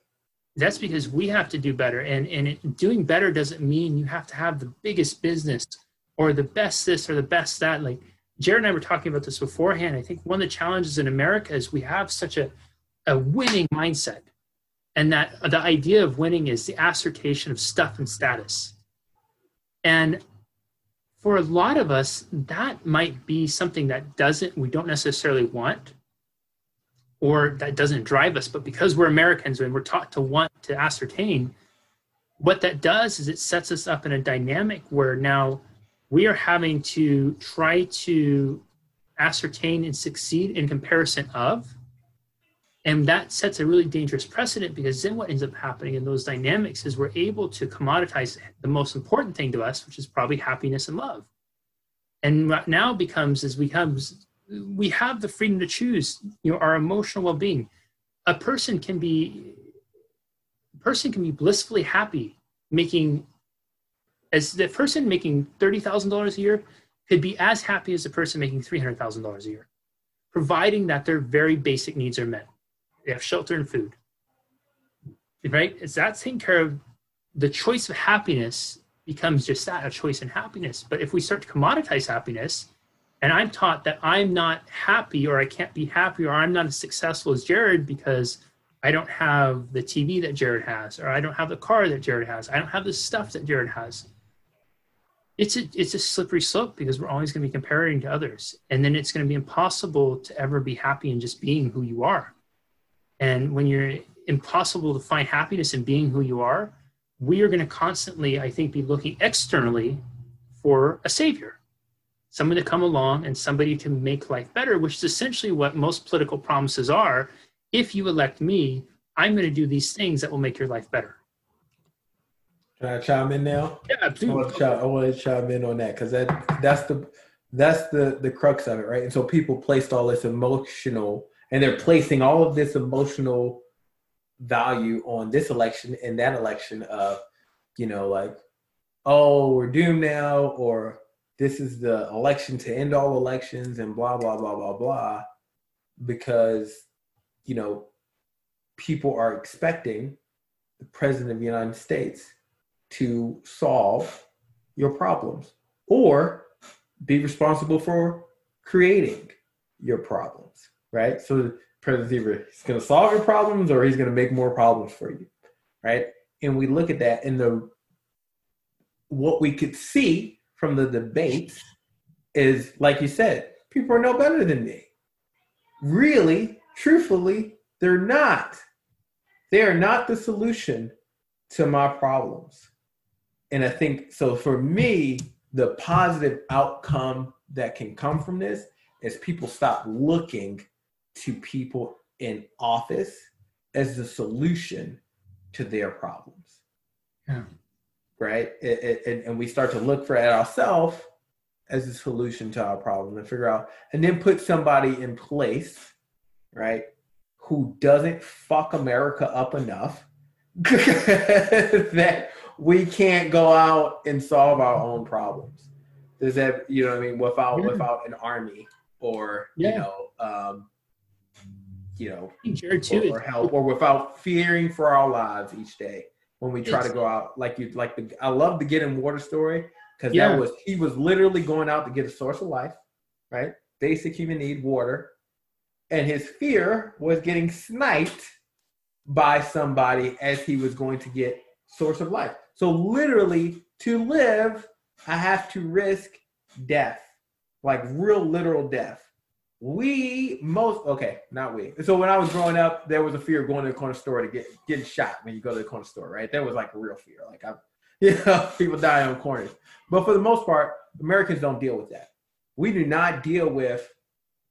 [0.57, 2.01] That's because we have to do better.
[2.01, 5.67] And, and it, doing better doesn't mean you have to have the biggest business
[6.17, 7.83] or the best this or the best that.
[7.83, 8.01] Like
[8.41, 9.97] Jared and I were talking about this beforehand.
[9.97, 12.51] I think one of the challenges in America is we have such a,
[13.07, 14.21] a winning mindset
[14.97, 18.75] and that the idea of winning is the assertion of stuff and status
[19.83, 20.25] and
[21.19, 25.95] for a lot of us that might be something that doesn't we don't necessarily want
[27.21, 30.79] or that doesn't drive us but because we're americans and we're taught to want to
[30.79, 31.55] ascertain
[32.39, 35.61] what that does is it sets us up in a dynamic where now
[36.15, 38.63] we are having to try to
[39.19, 41.75] ascertain and succeed in comparison of
[42.85, 46.23] and that sets a really dangerous precedent because then what ends up happening in those
[46.23, 50.37] dynamics is we're able to commoditize the most important thing to us, which is probably
[50.37, 51.25] happiness and love.
[52.23, 54.27] And what now becomes is becomes
[54.83, 57.69] we have the freedom to choose you know our emotional well-being
[58.27, 59.55] a person can be
[60.77, 62.37] a person can be blissfully happy
[62.71, 63.27] making
[64.35, 66.63] as the person making $30,000 a year
[67.09, 69.67] could be as happy as the person making $300,000 a year
[70.33, 72.49] providing that their very basic needs are met
[73.07, 73.95] they have shelter and food
[75.49, 76.79] right is that taking care of
[77.37, 81.41] the choice of happiness becomes just that a choice in happiness but if we start
[81.43, 82.67] to commoditize happiness
[83.23, 86.67] and I'm taught that I'm not happy or I can't be happy or I'm not
[86.67, 88.39] as successful as Jared because
[88.83, 92.03] I don't have the TV that Jared has or I don't have the car that
[92.03, 92.51] Jared has.
[92.51, 94.09] I don't have the stuff that Jared has.
[95.37, 98.55] It's a it's a slippery slope because we're always going to be comparing to others
[98.71, 101.83] and then it's going to be impossible to ever be happy in just being who
[101.83, 102.35] you are.
[103.21, 103.95] And when you're
[104.27, 106.73] impossible to find happiness in being who you are,
[107.19, 109.99] we are going to constantly I think be looking externally
[110.63, 111.59] for a savior
[112.35, 116.05] someone to come along and somebody to make life better, which is essentially what most
[116.05, 117.31] political promises are.
[117.71, 118.83] If you elect me,
[119.17, 121.15] I'm going to do these things that will make your life better.
[122.85, 123.81] Can I chime in now?
[123.89, 126.83] Yeah, I want to chime, I want to chime in on that because that that's
[126.83, 127.09] the
[127.51, 129.03] that's the the crux of it, right?
[129.05, 133.63] And so people placed all this emotional, and they're placing all of this emotional
[134.39, 137.21] value on this election and that election of,
[137.79, 138.37] you know, like,
[139.07, 140.99] oh, we're doomed now, or
[141.39, 145.23] this is the election to end all elections and blah blah blah blah blah
[146.05, 146.83] because
[147.47, 147.87] you know
[148.77, 150.19] people are expecting
[150.81, 152.27] the president of the united states
[152.99, 154.27] to solve
[154.77, 155.53] your problems
[155.87, 156.47] or
[157.05, 158.25] be responsible for
[158.65, 159.31] creating
[159.81, 164.09] your problems right so president either he's going to solve your problems or he's going
[164.09, 165.27] to make more problems for you
[165.83, 166.07] right
[166.43, 167.69] and we look at that and the
[169.09, 171.63] what we could see from the debates
[172.35, 174.83] is like you said, people are no better than me.
[175.83, 178.57] Really, truthfully, they're not.
[179.51, 180.91] They are not the solution
[181.51, 182.71] to my problems.
[183.55, 185.19] And I think so for me,
[185.53, 188.65] the positive outcome that can come from this
[189.01, 190.61] is people stop looking
[191.17, 193.17] to people in office
[193.75, 195.01] as the solution
[195.53, 196.61] to their problems.
[197.29, 197.45] Yeah
[198.19, 198.53] right?
[198.63, 200.97] It, it, and we start to look for it ourselves
[201.71, 205.93] as a solution to our problem and figure out, and then put somebody in place,
[206.53, 206.85] right,
[207.37, 210.07] who doesn't fuck America up enough
[210.57, 215.69] that we can't go out and solve our own problems.
[216.21, 217.19] Does that, you know what I mean?
[217.19, 217.67] Without yeah.
[217.67, 218.67] without an army
[219.01, 219.71] or yeah.
[219.71, 220.67] you know, um,
[221.97, 222.33] you know,
[222.65, 226.07] or, or help, or without fearing for our lives each day
[226.41, 227.39] when we try it's, to go out.
[227.39, 229.67] Like you, like the I love the get in water story
[229.99, 230.29] because yeah.
[230.29, 232.75] that was he was literally going out to get a source of life,
[233.31, 233.53] right?
[233.81, 235.11] Basic human need, water,
[235.91, 238.25] and his fear was getting sniped
[239.07, 241.44] by somebody as he was going to get
[241.77, 242.35] source of life.
[242.55, 244.67] So literally, to live,
[245.07, 246.11] I have to risk
[246.67, 247.01] death,
[247.63, 249.05] like real literal death
[249.65, 251.73] we most okay, not we.
[251.83, 253.95] So when I was growing up, there was a fear of going to the corner
[253.95, 256.31] store to get getting shot when you go to the corner store, right?
[256.31, 257.17] That was like a real fear.
[257.27, 257.55] Like I,
[258.01, 259.49] you know, people die on corners.
[259.91, 262.11] But for the most part, Americans don't deal with that.
[262.57, 263.89] We do not deal with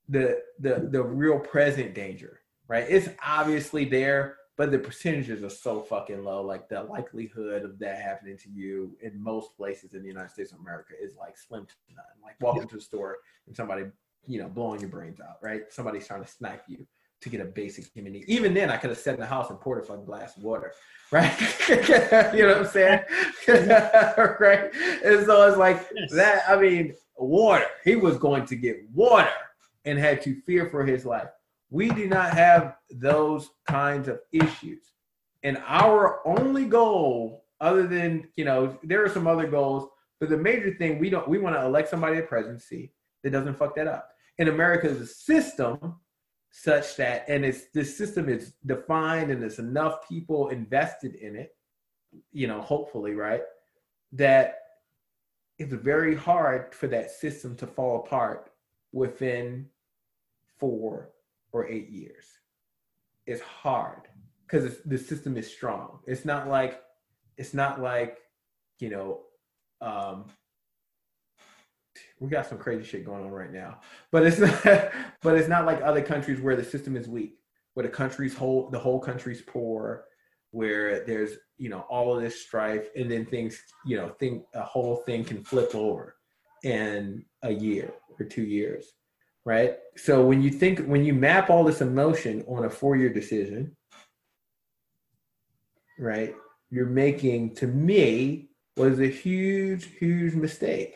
[0.09, 2.85] the the the real present danger, right?
[2.89, 6.43] It's obviously there, but the percentages are so fucking low.
[6.43, 10.51] Like the likelihood of that happening to you in most places in the United States
[10.51, 12.05] of America is like slim to none.
[12.23, 12.67] Like walking yeah.
[12.69, 13.85] to the store and somebody
[14.27, 15.63] you know, blowing your brains out, right?
[15.71, 16.85] Somebody's trying to snipe you
[17.21, 18.25] to get a basic human need.
[18.27, 20.43] Even then, I could have sat in the house and poured a fucking glass of
[20.43, 20.73] water,
[21.11, 21.33] right?
[21.69, 22.99] you know what I'm saying?
[23.45, 24.43] Mm-hmm.
[24.43, 24.73] right?
[25.03, 26.11] And so it's like yes.
[26.11, 26.43] that.
[26.47, 27.65] I mean, water.
[27.83, 29.29] He was going to get water
[29.85, 31.29] and had to fear for his life.
[31.73, 34.83] We do not have those kinds of issues.
[35.41, 40.37] And our only goal, other than, you know, there are some other goals, but the
[40.37, 43.87] major thing we don't we want to elect somebody to presidency that doesn't fuck that
[43.87, 45.95] up in America is a system
[46.51, 51.55] such that, and it's this system is defined and there's enough people invested in it,
[52.31, 53.41] you know, hopefully, right?
[54.11, 54.59] That
[55.57, 58.51] it's very hard for that system to fall apart
[58.91, 59.69] within
[60.59, 61.09] four
[61.53, 62.25] or eight years.
[63.25, 64.09] It's hard
[64.45, 65.99] because the system is strong.
[66.05, 66.81] It's not like
[67.37, 68.17] it's not like
[68.79, 69.21] you know
[69.81, 70.25] um,
[72.19, 73.79] we got some crazy shit going on right now.
[74.11, 74.63] But it's not,
[75.21, 77.37] but it's not like other countries where the system is weak,
[77.73, 80.05] where the country's whole the whole country's poor,
[80.51, 84.63] where there's you know all of this strife, and then things you know think a
[84.63, 86.15] whole thing can flip over
[86.63, 88.93] in a year or two years.
[89.45, 89.77] Right?
[89.95, 93.75] So when you think when you map all this emotion on a four-year decision,
[95.99, 96.35] right?
[96.69, 100.95] You're making to me was a huge, huge mistake.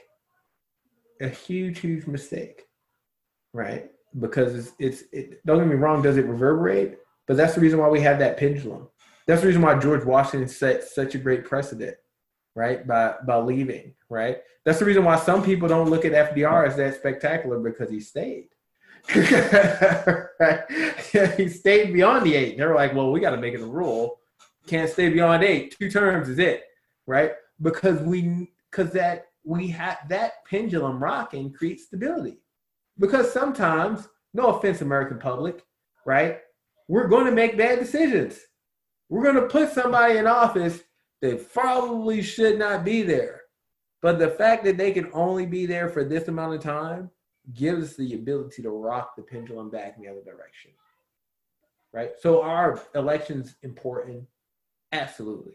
[1.22, 2.68] A huge, huge mistake,
[3.54, 3.90] right?
[4.20, 7.00] Because it's, it's it, don't get me wrong, does it reverberate?
[7.28, 8.88] But that's the reason why we have that pendulum.
[9.26, 11.98] That's the reason why George Washington set such a great precedent,
[12.58, 12.86] right?
[12.88, 14.40] By by leaving, right?
[14.66, 18.00] That's the reason why some people don't look at FDR as that spectacular because he
[18.00, 18.48] stayed.
[21.38, 22.58] he stayed beyond the eight.
[22.58, 24.20] They're like, well, we got to make it a rule.
[24.66, 25.76] Can't stay beyond eight.
[25.80, 26.64] Two terms is it,
[27.06, 27.34] right?
[27.62, 32.40] Because we, because that we have that pendulum rocking creates stability.
[33.00, 35.64] Because sometimes, no offense, American public,
[36.06, 36.40] right?
[36.88, 38.40] We're going to make bad decisions.
[39.10, 40.82] We're going to put somebody in office
[41.22, 43.42] that probably should not be there.
[44.02, 47.10] But the fact that they can only be there for this amount of time
[47.54, 50.72] gives us the ability to rock the pendulum back in the other direction.
[51.94, 52.12] Right?
[52.20, 54.26] So are elections important?
[54.92, 55.54] Absolutely.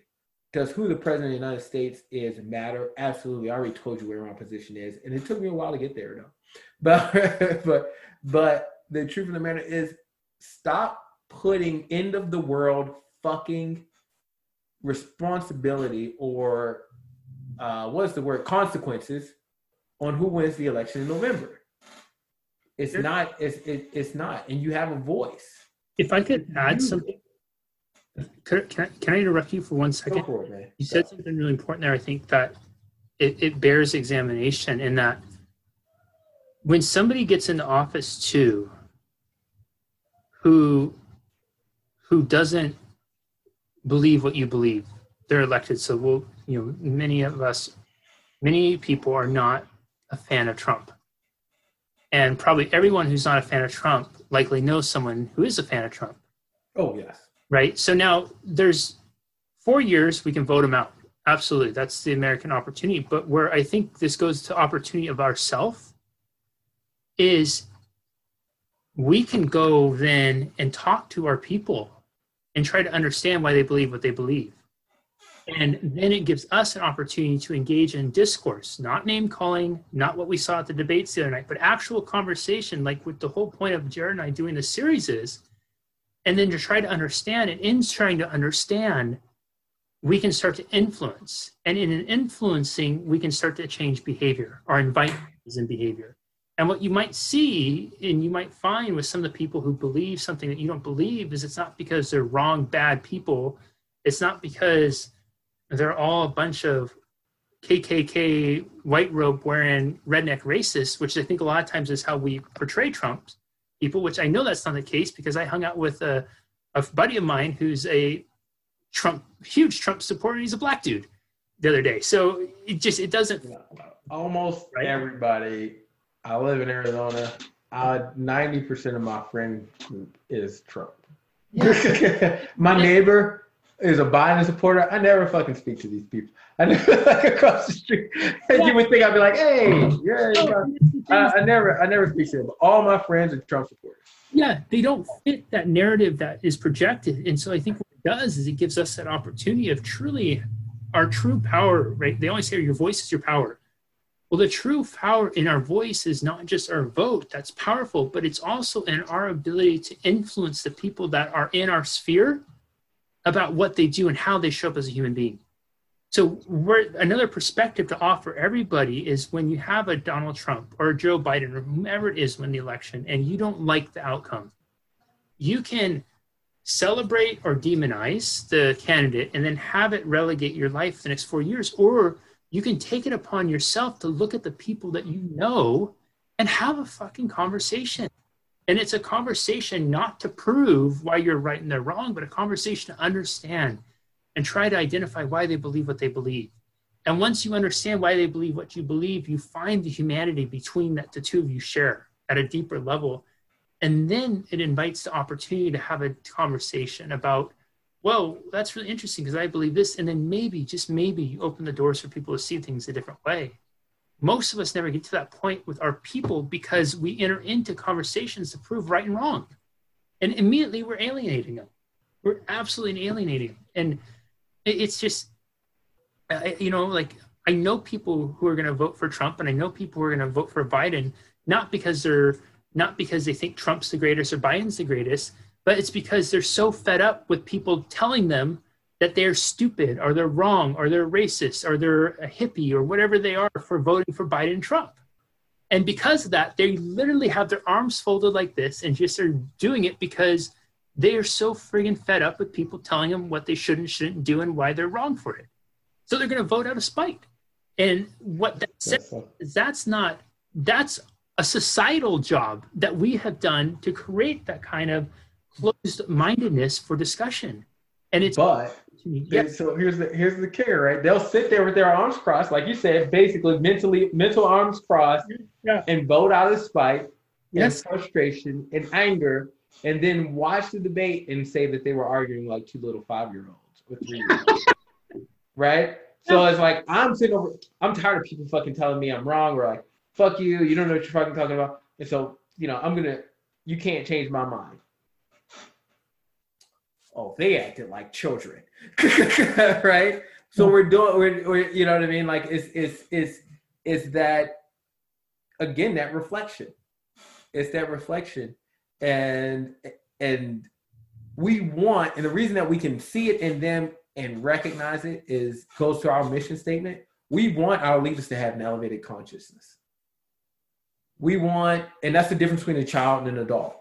[0.53, 2.91] Does who the president of the United States is matter?
[2.99, 3.51] Absolutely.
[3.51, 5.79] I already told you where my position is, and it took me a while to
[5.79, 6.31] get there though.
[6.83, 7.95] But but
[8.25, 9.95] but the truth of the matter is
[10.41, 12.91] stop putting end of the world
[13.23, 13.87] fucking
[14.83, 16.83] responsibility or
[17.59, 19.33] uh, what's the word consequences
[20.01, 21.61] on who wins the election in November.
[22.79, 23.41] It's not.
[23.41, 25.47] It's it, it's not, and you have a voice.
[25.99, 27.21] If I could add something,
[28.45, 30.25] can, can, I, can I interrupt you for one second?
[30.25, 30.73] For it.
[30.79, 31.93] You said something really important there.
[31.93, 32.57] I think that
[33.19, 35.23] it, it bears examination in that
[36.63, 38.71] when somebody gets into office too,
[40.43, 40.95] who
[42.09, 42.77] who doesn't
[43.87, 44.87] believe what you believe,
[45.29, 45.81] they're elected.
[45.81, 47.77] So we'll, you know, many of us,
[48.41, 49.67] many people are not
[50.11, 50.93] a fan of Trump.
[52.13, 55.63] And probably everyone who's not a fan of Trump likely knows someone who is a
[55.63, 56.17] fan of Trump.
[56.77, 57.19] Oh yes.
[57.49, 57.79] Right.
[57.79, 58.97] So now there's
[59.61, 60.93] four years we can vote him out.
[61.27, 61.73] Absolutely.
[61.73, 63.01] That's the American opportunity.
[63.01, 65.95] But where I think this goes to opportunity of ourself
[67.17, 67.65] is
[68.97, 72.02] we can go then and talk to our people
[72.55, 74.53] and try to understand why they believe what they believe.
[75.49, 80.17] And then it gives us an opportunity to engage in discourse, not name calling, not
[80.17, 83.29] what we saw at the debates the other night, but actual conversation, like what the
[83.29, 85.41] whole point of Jared and I doing the series is.
[86.25, 89.19] And then to try to understand, and in trying to understand,
[90.03, 91.53] we can start to influence.
[91.65, 95.15] And in influencing, we can start to change behavior or invite
[95.57, 96.17] in behavior.
[96.59, 99.73] And what you might see and you might find with some of the people who
[99.73, 103.59] believe something that you don't believe is it's not because they're wrong, bad people.
[104.05, 105.11] It's not because
[105.71, 106.95] they're all a bunch of
[107.65, 112.17] KKK white robe wearing redneck racists, which I think a lot of times is how
[112.17, 113.31] we portray Trump
[113.81, 116.27] people, which I know that's not the case because I hung out with a,
[116.75, 118.25] a buddy of mine who's a
[118.93, 120.39] Trump, huge Trump supporter.
[120.41, 121.07] He's a black dude
[121.61, 122.01] the other day.
[122.01, 123.47] So it just, it doesn't.
[124.11, 124.87] Almost Right.
[124.87, 125.77] everybody.
[126.25, 127.33] I live in Arizona.
[127.71, 130.93] Uh, Ninety percent of my friend group is Trump.
[132.57, 133.49] my neighbor
[133.81, 134.91] is a Biden supporter.
[134.91, 136.33] I never fucking speak to these people.
[136.59, 138.11] I never like across the street.
[138.49, 139.71] And you would think I'd be like, "Hey,
[140.03, 140.77] yeah." you know.
[141.09, 142.47] I, I never, I never speak to them.
[142.47, 143.99] But all my friends are Trump supporters.
[144.33, 148.03] yeah they don't fit that narrative that is projected and so i think what it
[148.09, 150.43] does is it gives us that opportunity of truly
[150.95, 153.59] our true power right they always say your voice is your power
[154.33, 158.25] well the true power in our voice is not just our vote that's powerful but
[158.25, 162.41] it's also in our ability to influence the people that are in our sphere
[163.27, 165.39] about what they do and how they show up as a human being
[166.13, 166.39] so
[166.99, 171.55] another perspective to offer everybody is when you have a Donald Trump or Joe Biden
[171.55, 174.53] or whomever it is win the election and you don't like the outcome,
[175.39, 176.05] you can
[176.65, 181.41] celebrate or demonize the candidate and then have it relegate your life the next four
[181.41, 181.73] years.
[181.79, 182.19] Or
[182.53, 185.95] you can take it upon yourself to look at the people that you know
[186.39, 188.09] and have a fucking conversation.
[188.69, 192.27] And it's a conversation not to prove why you're right and they're wrong, but a
[192.27, 193.79] conversation to understand
[194.37, 196.51] and try to identify why they believe what they believe.
[197.07, 200.95] And once you understand why they believe what you believe, you find the humanity between
[200.97, 203.25] that the two of you share at a deeper level.
[203.81, 207.55] And then it invites the opportunity to have a conversation about,
[208.03, 209.97] whoa, that's really interesting because I believe this.
[209.97, 212.93] And then maybe, just maybe, you open the doors for people to see things a
[212.93, 213.53] different way.
[214.21, 217.75] Most of us never get to that point with our people because we enter into
[217.75, 219.47] conversations to prove right and wrong.
[220.21, 221.67] And immediately we're alienating them.
[222.23, 223.59] We're absolutely alienating them.
[223.75, 223.99] And
[224.65, 225.29] it's just
[226.59, 229.53] you know like i know people who are going to vote for trump and i
[229.53, 231.13] know people who are going to vote for biden
[231.47, 232.37] not because they're
[232.75, 235.33] not because they think Trump's the greatest or Biden's the greatest,
[235.65, 238.63] but it's because they're so fed up with people telling them
[239.01, 243.19] that they're stupid or they're wrong or they're racist or they're a hippie or whatever
[243.19, 244.93] they are for voting for Biden and Trump.
[245.71, 249.33] And because of that, they literally have their arms folded like this and just are
[249.59, 250.55] doing it because
[250.95, 254.25] they are so friggin' fed up with people telling them what they should and shouldn't
[254.25, 255.47] do and why they're wrong for it.
[256.05, 257.27] So they're going to vote out of spite.
[257.79, 260.21] And what that says is that's not,
[260.55, 261.01] that's
[261.39, 265.09] a societal job that we have done to create that kind of
[265.59, 267.65] closed mindedness for discussion.
[268.13, 271.03] And it's, But yeah, so here's the here's the kicker, right?
[271.03, 275.27] They'll sit there with their arms crossed, like you said, basically mentally mental arms crossed,
[275.65, 275.83] Yeah.
[275.89, 277.09] and vote out of spite,
[277.53, 277.83] Yes.
[277.83, 279.51] and frustration and anger,
[279.85, 283.33] and then watch the debate and say that they were arguing like two little five
[283.33, 284.65] year olds or three year olds,
[285.57, 285.97] right?
[286.25, 287.51] So it's like I'm sitting over.
[287.81, 290.63] I'm tired of people fucking telling me I'm wrong or like fuck you.
[290.63, 291.83] You don't know what you're fucking talking about.
[291.99, 293.21] And so you know I'm gonna.
[293.65, 294.79] You can't change my mind.
[297.15, 298.63] Oh, they acted like children,
[299.85, 300.23] right?
[300.51, 301.19] So we're doing.
[301.19, 302.27] We're, we're you know what I mean?
[302.27, 303.39] Like it's it's it's
[303.85, 304.63] it's that
[305.61, 306.69] again that reflection.
[307.53, 308.55] It's that reflection,
[309.01, 309.75] and
[310.21, 310.69] and
[311.37, 315.25] we want, and the reason that we can see it in them and recognize it
[315.27, 316.99] is goes to our mission statement.
[317.31, 319.79] We want our leaders to have an elevated consciousness.
[321.19, 323.77] We want, and that's the difference between a child and an adult.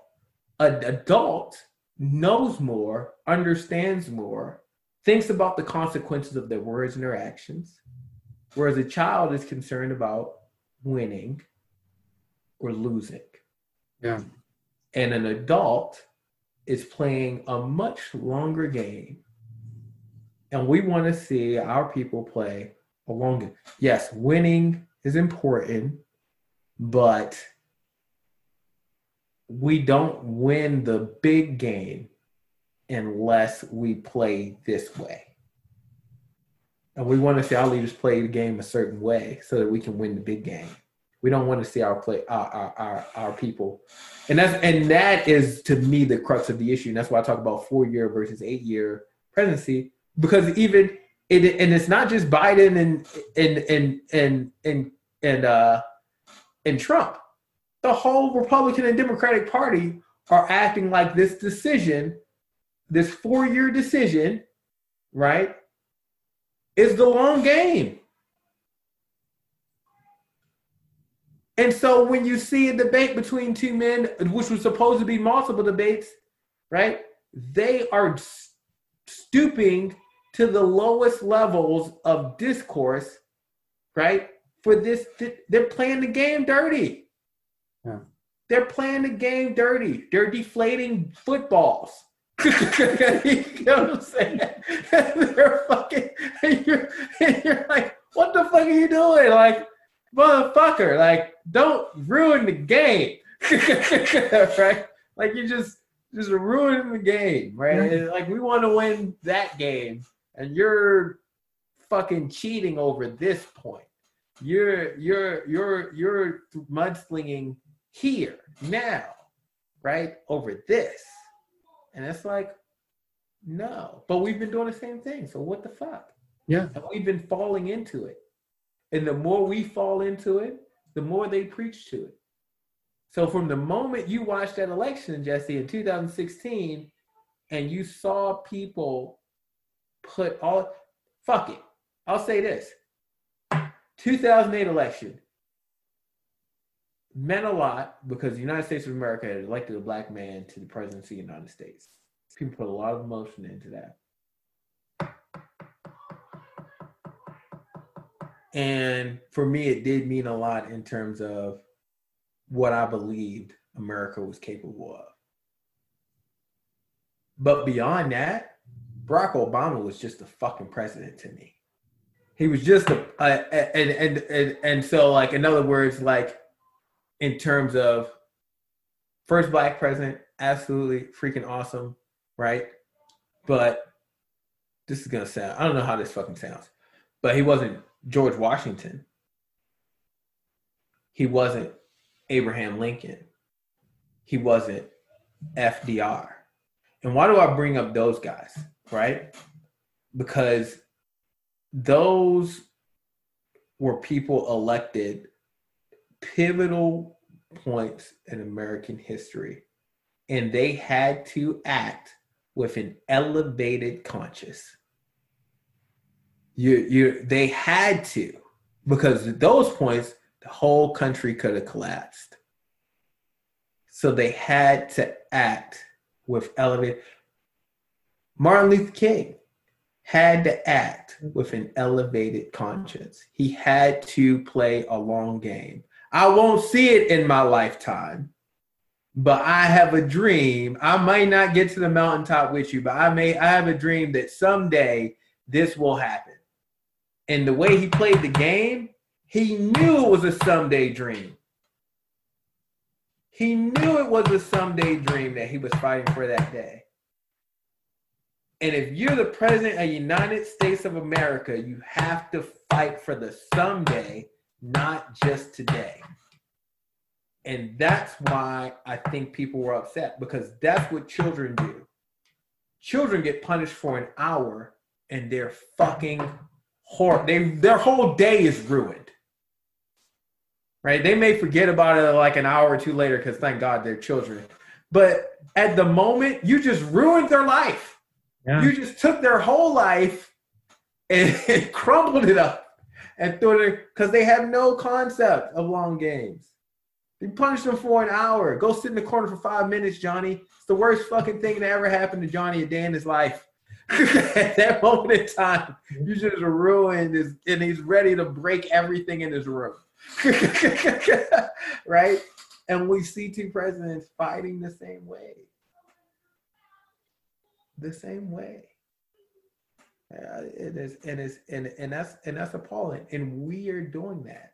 [0.59, 1.61] An adult
[2.01, 4.63] knows more, understands more,
[5.05, 7.79] thinks about the consequences of their words and their actions,
[8.55, 10.33] whereas a child is concerned about
[10.83, 11.39] winning
[12.59, 13.21] or losing.
[14.01, 14.21] Yeah.
[14.95, 16.03] And an adult
[16.65, 19.19] is playing a much longer game.
[20.51, 22.71] And we want to see our people play
[23.07, 23.53] a longer.
[23.79, 25.99] Yes, winning is important,
[26.79, 27.39] but
[29.59, 32.09] we don't win the big game
[32.89, 35.23] unless we play this way.
[36.95, 39.69] And we want to see our leaders play the game a certain way so that
[39.69, 40.69] we can win the big game.
[41.21, 43.81] We don't want to see our play our our, our, our people.
[44.27, 46.89] And that's and that is to me the crux of the issue.
[46.89, 49.91] And that's why I talk about four year versus eight year presidency.
[50.19, 50.97] Because even
[51.29, 54.91] it and it's not just Biden and and and and and
[55.21, 55.81] and uh
[56.65, 57.17] and Trump.
[57.83, 62.19] The whole Republican and Democratic Party are acting like this decision,
[62.89, 64.43] this four year decision,
[65.13, 65.55] right,
[66.75, 67.99] is the long game.
[71.57, 75.17] And so when you see a debate between two men, which was supposed to be
[75.17, 76.07] multiple debates,
[76.71, 77.01] right,
[77.33, 78.15] they are
[79.07, 79.95] stooping
[80.33, 83.17] to the lowest levels of discourse,
[83.95, 84.29] right?
[84.63, 85.05] For this,
[85.49, 87.00] they're playing the game dirty.
[87.85, 87.99] Yeah.
[88.49, 90.05] They're playing the game dirty.
[90.11, 91.91] They're deflating footballs.
[92.43, 94.41] you know what I'm saying?
[94.91, 96.09] they're fucking.
[96.43, 99.29] And you're, and you're like, what the fuck are you doing?
[99.29, 99.67] Like,
[100.15, 103.17] motherfucker, like, don't ruin the game.
[103.51, 104.85] right?
[105.15, 105.77] Like, you just
[106.13, 107.79] just ruining the game, right?
[107.79, 110.03] And, Like, we want to win that game,
[110.35, 111.19] and you're
[111.89, 113.85] fucking cheating over this point.
[114.41, 117.55] You're you're you're you're mudslinging
[117.91, 119.05] here now,
[119.83, 120.15] right?
[120.27, 121.03] Over this.
[121.93, 122.55] And it's like,
[123.45, 124.03] no.
[124.07, 125.27] But we've been doing the same thing.
[125.27, 126.09] So what the fuck?
[126.47, 126.67] Yeah.
[126.73, 128.17] And we've been falling into it.
[128.91, 130.61] And the more we fall into it,
[130.95, 132.15] the more they preach to it.
[133.11, 136.91] So from the moment you watched that election, Jesse, in 2016,
[137.51, 139.19] and you saw people
[140.03, 140.71] put all
[141.25, 141.59] fuck it.
[142.07, 142.71] I'll say this.
[143.97, 145.19] 2008 election
[147.15, 150.59] meant a lot because the United States of America had elected a black man to
[150.59, 151.89] the presidency of the United States.
[152.37, 153.97] People put a lot of emotion into that.
[158.53, 161.61] And for me, it did mean a lot in terms of
[162.49, 165.05] what I believed America was capable of.
[167.37, 168.57] But beyond that,
[169.05, 171.55] Barack Obama was just a fucking president to me.
[172.35, 176.40] He was just a, and, and and and so like in other words, like
[177.21, 178.11] in terms of
[179.27, 181.95] first black president, absolutely freaking awesome,
[182.35, 182.67] right?
[183.45, 183.85] But
[184.87, 186.69] this is gonna sound I don't know how this fucking sounds,
[187.21, 189.05] but he wasn't George Washington.
[191.13, 191.71] He wasn't
[192.29, 193.19] Abraham Lincoln.
[194.25, 194.87] He wasn't
[195.55, 196.29] FDR.
[197.03, 198.57] And why do I bring up those guys,
[198.91, 199.35] right?
[200.15, 200.77] Because
[201.73, 202.61] those
[203.79, 205.30] were people elected
[206.21, 207.19] pivotal
[207.55, 209.63] points in American history,
[210.29, 212.11] and they had to act
[212.55, 214.63] with an elevated conscience.
[216.55, 218.33] You, you, they had to,
[218.87, 222.37] because at those points, the whole country could have collapsed.
[223.89, 225.79] So they had to act
[226.27, 227.01] with elevated.
[228.37, 229.35] Martin Luther King
[230.03, 233.23] had to act with an elevated conscience.
[233.31, 235.83] He had to play a long game.
[236.11, 238.33] I won't see it in my lifetime,
[239.15, 240.77] but I have a dream.
[240.81, 243.73] I might not get to the mountaintop with you, but I may I have a
[243.73, 245.15] dream that someday
[245.47, 246.33] this will happen.
[247.27, 248.89] And the way he played the game,
[249.25, 251.37] he knew it was a someday dream.
[253.29, 256.83] He knew it was a someday dream that he was fighting for that day.
[258.59, 263.01] And if you're the president of the United States of America, you have to fight
[263.01, 264.27] for the someday,
[264.61, 266.01] not just today.
[267.43, 271.87] And that's why I think people were upset because that's what children do.
[272.81, 274.73] Children get punished for an hour
[275.09, 276.21] and they're fucking
[276.83, 277.25] horrible.
[277.25, 279.09] They, their whole day is ruined.
[280.83, 281.03] Right?
[281.03, 283.97] They may forget about it like an hour or two later because thank God they're
[283.97, 284.43] children.
[284.91, 287.99] But at the moment, you just ruined their life.
[288.45, 288.63] Yeah.
[288.63, 290.33] You just took their whole life
[291.09, 292.60] and, and crumbled it up
[293.21, 296.49] and threw it because they have no concept of long games.
[297.21, 298.57] You punish them for an hour.
[298.57, 300.41] Go sit in the corner for five minutes, Johnny.
[300.57, 303.47] It's the worst fucking thing that ever happened to Johnny a day in his life.
[303.89, 309.21] At that moment in time, you just ruined his, and he's ready to break everything
[309.21, 309.75] in his room.
[311.87, 312.19] right?
[312.67, 315.35] And we see two presidents fighting the same way
[317.81, 318.61] the same way.
[320.11, 323.05] Uh, it is, and it's, and and that's and that's appalling.
[323.11, 324.53] And we are doing that.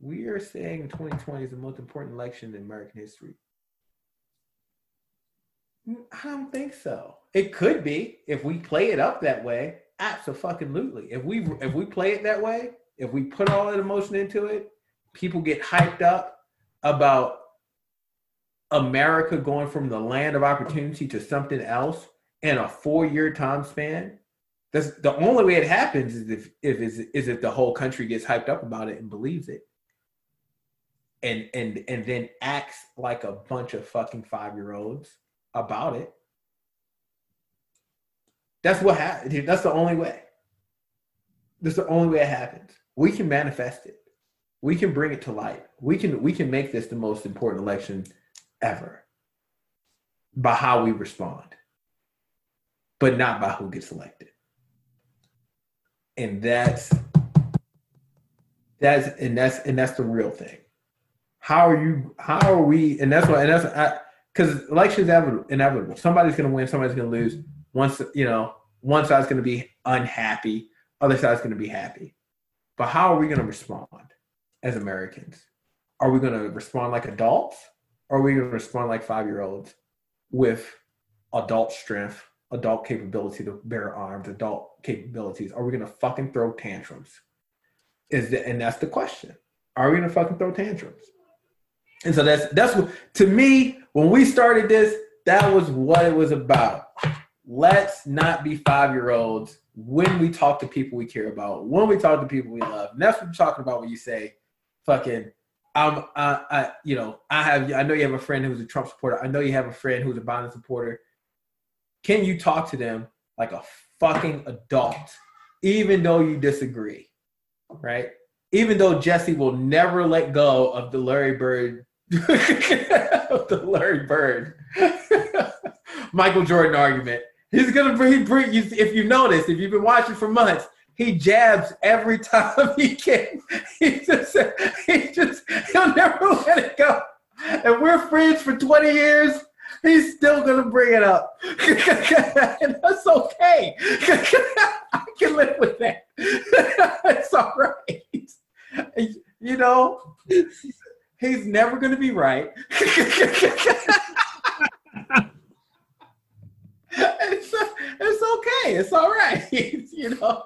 [0.00, 3.34] We are saying 2020 is the most important election in American history.
[5.88, 7.16] I don't think so.
[7.34, 9.78] It could be if we play it up that way.
[9.98, 11.08] Absolutely.
[11.10, 14.46] If we if we play it that way, if we put all that emotion into
[14.46, 14.70] it,
[15.12, 16.38] people get hyped up
[16.82, 17.40] about
[18.70, 22.06] America going from the land of opportunity to something else
[22.42, 24.18] in a four year time span,
[24.72, 28.06] that's the only way it happens is if, if is, is if the whole country
[28.06, 29.62] gets hyped up about it and believes it.
[31.22, 35.10] And and and then acts like a bunch of fucking five year olds
[35.52, 36.12] about it.
[38.62, 39.44] That's what happens.
[39.44, 40.22] That's the only way.
[41.60, 42.70] That's the only way it happens.
[42.94, 43.96] We can manifest it.
[44.62, 45.64] We can bring it to light.
[45.80, 48.04] We can we can make this the most important election
[48.62, 49.04] ever
[50.36, 51.56] by how we respond
[52.98, 54.28] but not by who gets elected.
[56.18, 56.92] And that's
[58.80, 60.58] that's and that's and that's the real thing.
[61.38, 62.14] How are you?
[62.18, 63.00] How are we?
[63.00, 63.44] And that's why.
[63.44, 63.98] And that's
[64.34, 65.96] because election is inevitable.
[65.96, 66.66] Somebody's going to win.
[66.66, 67.36] Somebody's going to lose.
[67.72, 70.68] Once you know, one side's going to be unhappy.
[71.00, 72.14] Other side's going to be happy.
[72.76, 73.86] But how are we going to respond
[74.62, 75.40] as Americans?
[76.00, 77.56] Are we going to respond like adults?
[78.08, 79.74] Or are we going to respond like five year olds
[80.30, 80.74] with
[81.32, 85.52] adult strength adult capability to bear arms, adult capabilities?
[85.52, 87.20] Are we gonna fucking throw tantrums?
[88.10, 89.36] Is the, and that's the question.
[89.76, 91.02] Are we gonna fucking throw tantrums?
[92.04, 94.94] And so that's that's what to me, when we started this,
[95.26, 96.86] that was what it was about.
[97.46, 102.20] Let's not be five-year-olds when we talk to people we care about, when we talk
[102.20, 102.90] to people we love.
[102.92, 104.34] And that's what I'm talking about when you say
[104.86, 105.30] fucking
[105.74, 108.66] I'm I, I you know, I have I know you have a friend who's a
[108.66, 109.22] Trump supporter.
[109.22, 111.00] I know you have a friend who's a Biden supporter
[112.02, 113.62] can you talk to them like a
[114.00, 115.16] fucking adult,
[115.62, 117.08] even though you disagree,
[117.70, 118.10] right?
[118.52, 124.54] Even though Jesse will never let go of the Larry Bird, of the Larry Bird,
[126.12, 127.22] Michael Jordan argument.
[127.50, 128.62] He's gonna bring, bring you.
[128.72, 133.40] If you notice, if you've been watching for months, he jabs every time he can.
[133.78, 134.36] He just,
[134.86, 137.00] he just, he'll never let it go.
[137.44, 139.32] And we're friends for 20 years
[139.82, 141.38] he's still gonna bring it up.
[141.42, 143.76] that's okay.
[143.80, 146.06] I can live with that.
[146.18, 148.02] it's all right.
[149.40, 150.16] You know,
[151.18, 152.50] he's never gonna be right.
[152.70, 153.86] it's,
[158.00, 158.76] it's okay.
[158.76, 159.46] It's all right.
[159.52, 160.44] you know,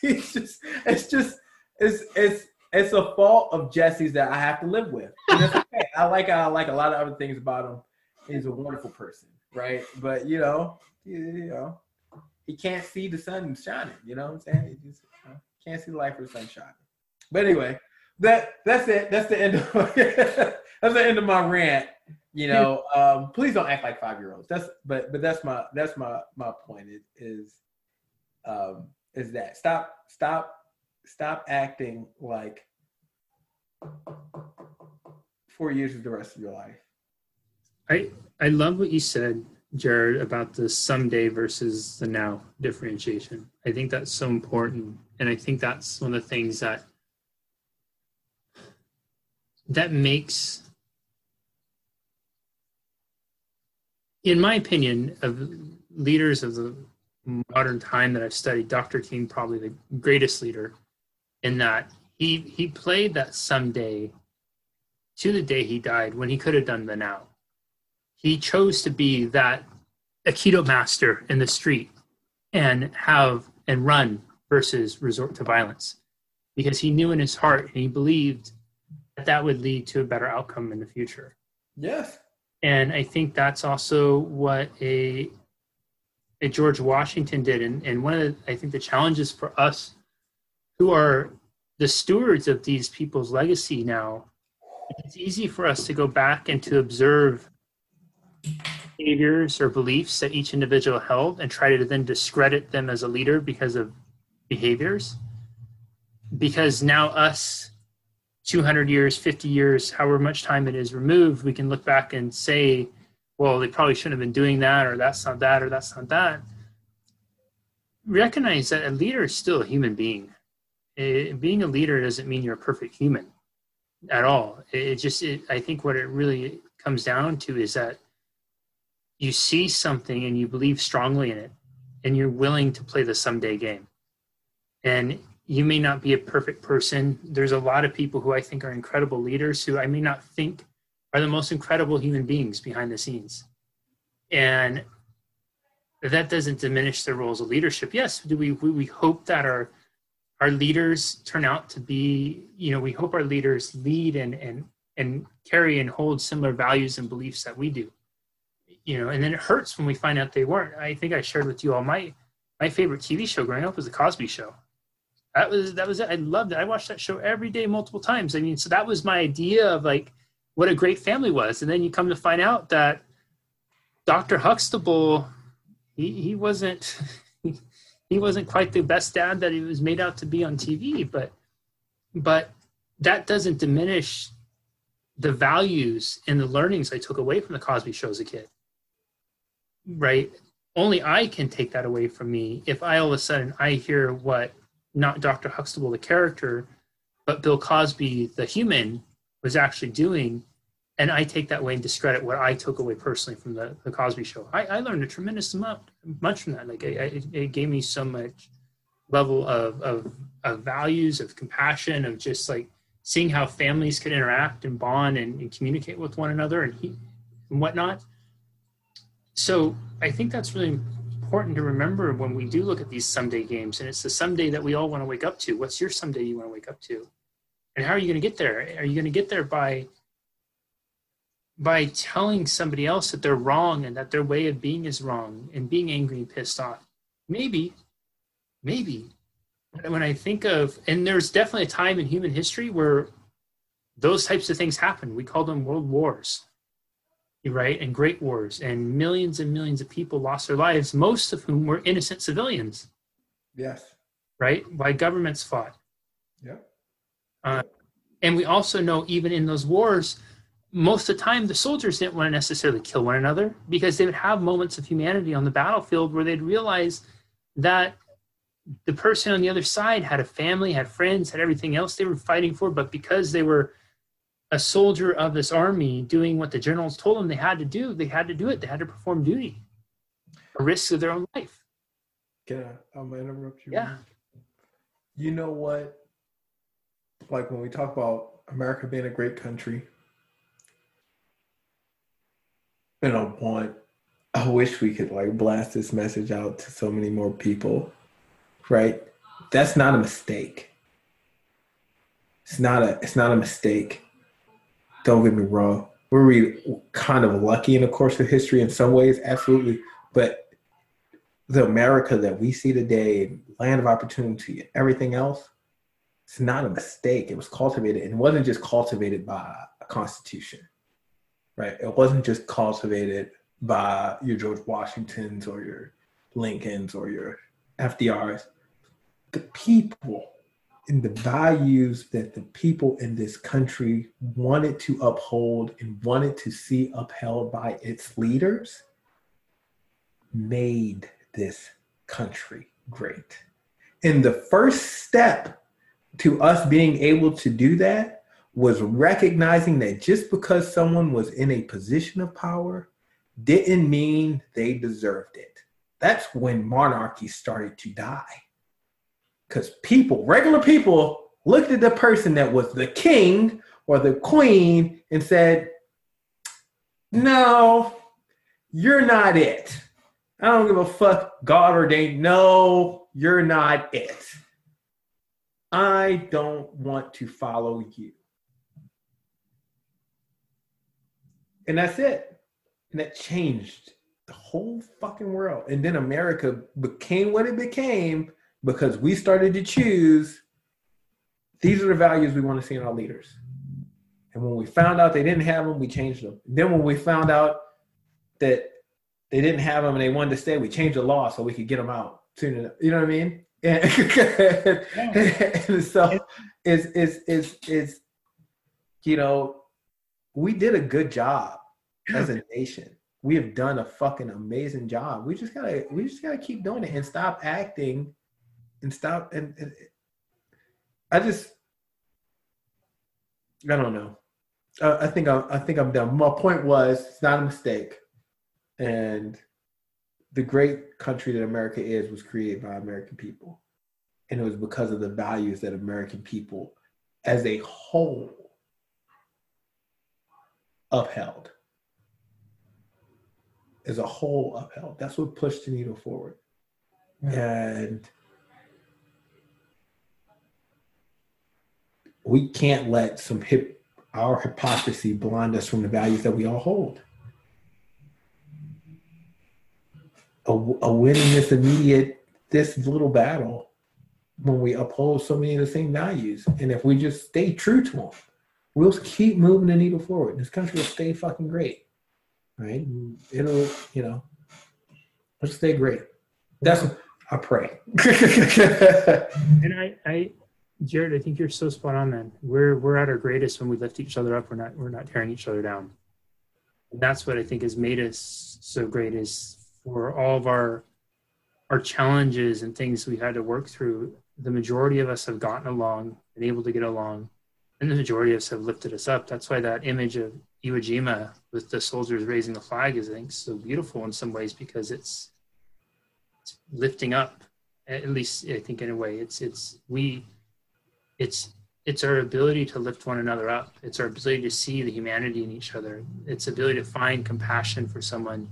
[0.00, 1.38] he's just it's just
[1.78, 5.12] it's it's it's a fault of Jesse's that I have to live with.
[5.30, 5.62] Okay.
[5.96, 7.80] I like I like a lot of other things about him
[8.28, 9.82] is a wonderful person, right?
[10.00, 11.80] But you know, you, you know,
[12.46, 13.94] he can't see the sun shining.
[14.04, 14.78] You know what I'm saying?
[14.82, 16.74] He just you know, can't see the light for the sun shining.
[17.30, 17.78] But anyway,
[18.18, 19.10] that that's it.
[19.10, 21.88] That's the end of that's the end of my rant.
[22.34, 24.48] You know, um, please don't act like five year olds.
[24.48, 27.54] That's but but that's my that's my my point is is
[28.46, 30.54] um is that stop stop
[31.06, 32.60] stop acting like
[35.48, 36.81] four years is the rest of your life.
[37.92, 39.44] I I love what you said,
[39.76, 43.48] Jared, about the someday versus the now differentiation.
[43.66, 46.84] I think that's so important, and I think that's one of the things that
[49.68, 50.62] that makes
[54.24, 55.50] in my opinion of
[55.96, 56.74] leaders of the
[57.54, 59.00] modern time that I've studied, Dr.
[59.00, 60.74] King probably the greatest leader
[61.42, 64.10] in that he he played that someday
[65.16, 67.28] to the day he died when he could have done the now.
[68.22, 69.64] He chose to be that
[70.26, 71.90] Aikido master in the street
[72.52, 75.96] and have and run versus resort to violence
[76.56, 78.52] because he knew in his heart and he believed
[79.16, 81.36] that that would lead to a better outcome in the future.
[81.76, 82.18] Yes.
[82.62, 85.28] And I think that's also what a,
[86.40, 87.62] a George Washington did.
[87.62, 89.94] And, and one of the, I think the challenges for us
[90.78, 91.30] who are
[91.78, 94.26] the stewards of these people's legacy now,
[94.98, 97.50] it's easy for us to go back and to observe
[98.96, 103.08] behaviors or beliefs that each individual held and try to then discredit them as a
[103.08, 103.92] leader because of
[104.48, 105.16] behaviors.
[106.38, 107.70] Because now us
[108.44, 112.32] 200 years, 50 years, however much time it is removed, we can look back and
[112.34, 112.88] say,
[113.38, 116.08] well, they probably shouldn't have been doing that, or that's not that, or that's not
[116.08, 116.40] that.
[118.06, 120.34] Recognize that a leader is still a human being.
[120.96, 123.26] It, being a leader doesn't mean you're a perfect human
[124.10, 124.58] at all.
[124.72, 127.98] It, it just, it, I think what it really comes down to is that
[129.22, 131.52] you see something and you believe strongly in it,
[132.02, 133.86] and you're willing to play the someday game.
[134.82, 137.18] And you may not be a perfect person.
[137.22, 140.24] There's a lot of people who I think are incredible leaders who I may not
[140.24, 140.64] think
[141.14, 143.44] are the most incredible human beings behind the scenes.
[144.32, 144.82] And
[146.02, 147.94] that doesn't diminish their roles of leadership.
[147.94, 149.70] Yes, do we, we, we hope that our
[150.40, 154.64] our leaders turn out to be, you know, we hope our leaders lead and and
[154.96, 157.88] and carry and hold similar values and beliefs that we do.
[158.84, 160.74] You know, and then it hurts when we find out they weren't.
[160.76, 162.12] I think I shared with you all my
[162.60, 164.54] my favorite TV show growing up was the Cosby Show
[165.34, 166.10] that was that was it.
[166.10, 166.58] I loved it.
[166.58, 168.36] I watched that show every day, multiple times.
[168.36, 170.12] I mean, so that was my idea of like
[170.54, 171.62] what a great family was.
[171.62, 173.02] And then you come to find out that
[174.04, 174.38] Dr.
[174.38, 175.26] Huxtable,
[175.94, 176.98] he he wasn't
[177.42, 181.10] he wasn't quite the best dad that he was made out to be on TV,
[181.10, 181.32] but
[182.14, 182.50] but
[182.98, 184.28] that doesn't diminish
[185.16, 188.48] the values and the learnings I took away from the Cosby Show as a kid.
[189.86, 190.32] Right?
[190.74, 193.72] Only I can take that away from me if I all of a sudden I
[193.72, 194.52] hear what
[194.94, 195.48] not Dr.
[195.48, 196.66] Huxtable, the character,
[197.26, 199.02] but Bill Cosby, the human,
[199.42, 200.42] was actually doing.
[200.98, 203.90] And I take that away and discredit what I took away personally from the, the
[203.90, 204.46] Cosby show.
[204.52, 206.68] I, I learned a tremendous amount, much from that.
[206.68, 208.50] Like, it, it gave me so much
[209.08, 210.12] level of, of,
[210.44, 212.68] of values, of compassion, of just like
[213.02, 216.96] seeing how families could interact and bond and, and communicate with one another and, he,
[217.50, 218.04] and whatnot.
[219.34, 220.78] So I think that's really
[221.22, 224.50] important to remember when we do look at these someday games, and it's the someday
[224.50, 225.56] that we all want to wake up to.
[225.56, 227.08] What's your someday you want to wake up to?
[227.76, 228.60] And how are you going to get there?
[228.78, 229.86] Are you going to get there by
[231.58, 235.48] by telling somebody else that they're wrong and that their way of being is wrong
[235.54, 236.86] and being angry and pissed off?
[237.28, 237.72] Maybe,
[238.62, 239.10] maybe.
[239.86, 243.08] When I think of, and there's definitely a time in human history where
[243.96, 245.14] those types of things happen.
[245.14, 246.42] We call them world wars
[247.44, 247.80] right?
[247.80, 251.66] And great wars, and millions and millions of people lost their lives, most of whom
[251.66, 252.88] were innocent civilians.
[253.56, 253.94] Yes.
[254.38, 254.64] Right?
[254.72, 255.76] Why governments fought.
[256.44, 256.56] Yeah.
[257.44, 257.62] Uh,
[258.22, 260.18] and we also know, even in those wars,
[260.72, 264.06] most of the time the soldiers didn't want to necessarily kill one another because they
[264.06, 267.02] would have moments of humanity on the battlefield where they'd realize
[267.56, 267.94] that
[268.86, 272.04] the person on the other side had a family, had friends, had everything else they
[272.04, 273.74] were fighting for, but because they were
[274.52, 277.94] a soldier of this army doing what the generals told them they had to do,
[277.94, 278.60] they had to do it.
[278.60, 279.62] They had to perform duty,
[280.60, 281.64] a risk of their own life.
[282.46, 282.98] Can I?
[282.98, 283.72] I'm gonna interrupt you.
[283.72, 283.96] Yeah.
[285.16, 286.06] You know what?
[287.30, 289.84] Like when we talk about America being a great country,
[293.00, 293.74] and I want,
[294.34, 297.90] I wish we could like blast this message out to so many more people,
[298.68, 299.02] right?
[299.50, 300.70] That's not a mistake.
[302.44, 302.98] It's not a.
[303.00, 304.02] It's not a mistake
[305.04, 305.88] don't get me wrong.
[306.10, 309.18] Were we kind of lucky in the course of history in some ways?
[309.24, 309.80] Absolutely.
[310.12, 310.48] But
[311.48, 315.48] the America that we see today, land of opportunity, everything else,
[316.24, 317.30] it's not a mistake.
[317.30, 320.60] It was cultivated, and wasn't just cultivated by a constitution.
[321.56, 321.76] right?
[321.80, 323.30] It wasn't just cultivated
[323.60, 325.94] by your George Washingtons or your
[326.34, 327.38] Lincolns or your
[327.78, 328.42] FDRs.
[329.32, 330.31] The people
[330.88, 336.50] and the values that the people in this country wanted to uphold and wanted to
[336.50, 338.82] see upheld by its leaders
[340.34, 341.70] made this
[342.06, 343.38] country great.
[344.02, 345.62] And the first step
[346.18, 348.24] to us being able to do that
[348.54, 352.90] was recognizing that just because someone was in a position of power
[353.44, 355.58] didn't mean they deserved it.
[356.00, 358.42] That's when monarchy started to die.
[359.52, 365.02] Because people, regular people, looked at the person that was the king or the queen
[365.10, 365.68] and said,
[367.10, 367.94] No,
[368.70, 369.78] you're not it.
[370.40, 372.22] I don't give a fuck, God ordained.
[372.22, 374.24] No, you're not it.
[375.70, 378.12] I don't want to follow you.
[381.68, 382.40] And that's it.
[382.90, 383.92] And that changed
[384.26, 385.64] the whole fucking world.
[385.68, 388.32] And then America became what it became
[388.64, 390.42] because we started to choose
[391.60, 393.28] these are the values we want to see in our leaders.
[394.34, 396.40] And when we found out they didn't have them, we changed them.
[396.44, 397.60] Then when we found out
[398.40, 398.64] that
[399.30, 401.54] they didn't have them and they wanted to stay, we changed the law so we
[401.54, 402.72] could get them out soon enough.
[402.80, 403.44] You know what I mean?
[403.64, 403.84] And,
[405.68, 406.18] and so
[406.64, 408.00] it's, it's, it's, it's,
[409.04, 409.62] you know,
[410.34, 411.60] we did a good job
[412.12, 412.96] as a nation.
[413.22, 415.24] We have done a fucking amazing job.
[415.26, 418.12] We just gotta, we just gotta keep doing it and stop acting
[418.82, 419.32] and stop.
[419.32, 419.72] And, and
[421.10, 421.48] I just,
[423.70, 424.18] I don't know.
[424.80, 426.16] Uh, I think I, I think I'm done.
[426.16, 427.98] My point was, it's not a mistake,
[428.78, 429.38] and
[430.32, 433.60] the great country that America is was created by American people,
[434.30, 436.72] and it was because of the values that American people,
[437.24, 438.52] as a whole,
[440.90, 441.50] upheld.
[443.84, 444.98] As a whole, upheld.
[444.98, 446.36] That's what pushed the needle forward,
[447.22, 448.08] and
[452.24, 453.82] we can't let some hip
[454.14, 457.00] our hypocrisy blind us from the values that we all hold.
[460.46, 463.70] A, a winning this immediate, this little battle
[464.42, 466.44] when we uphold so many of the same values.
[466.58, 468.10] And if we just stay true to them,
[468.74, 470.38] we'll keep moving the needle forward.
[470.38, 471.86] This country will stay fucking great.
[472.58, 472.86] Right?
[473.30, 474.22] It'll, you know,
[475.42, 476.02] it'll stay great.
[476.60, 476.84] That's
[477.30, 477.80] I pray.
[478.04, 480.32] and I, I
[480.84, 482.32] Jared, I think you're so spot on, man.
[482.42, 484.50] We're we're at our greatest when we lift each other up.
[484.50, 485.90] We're not we're not tearing each other down.
[486.90, 490.84] And that's what I think has made us so great is for all of our
[491.70, 494.14] our challenges and things we've had to work through.
[494.38, 497.28] The majority of us have gotten along, been able to get along,
[497.80, 499.26] and the majority of us have lifted us up.
[499.26, 500.32] That's why that image of
[500.64, 504.32] Iwo Jima with the soldiers raising the flag is, I think, so beautiful in some
[504.32, 505.30] ways because it's,
[506.40, 507.42] it's lifting up.
[507.88, 510.24] At least I think in a way, it's it's we
[511.18, 511.54] it's
[511.84, 513.74] it's our ability to lift one another up.
[513.82, 516.04] It's our ability to see the humanity in each other.
[516.26, 518.48] It's ability to find compassion for someone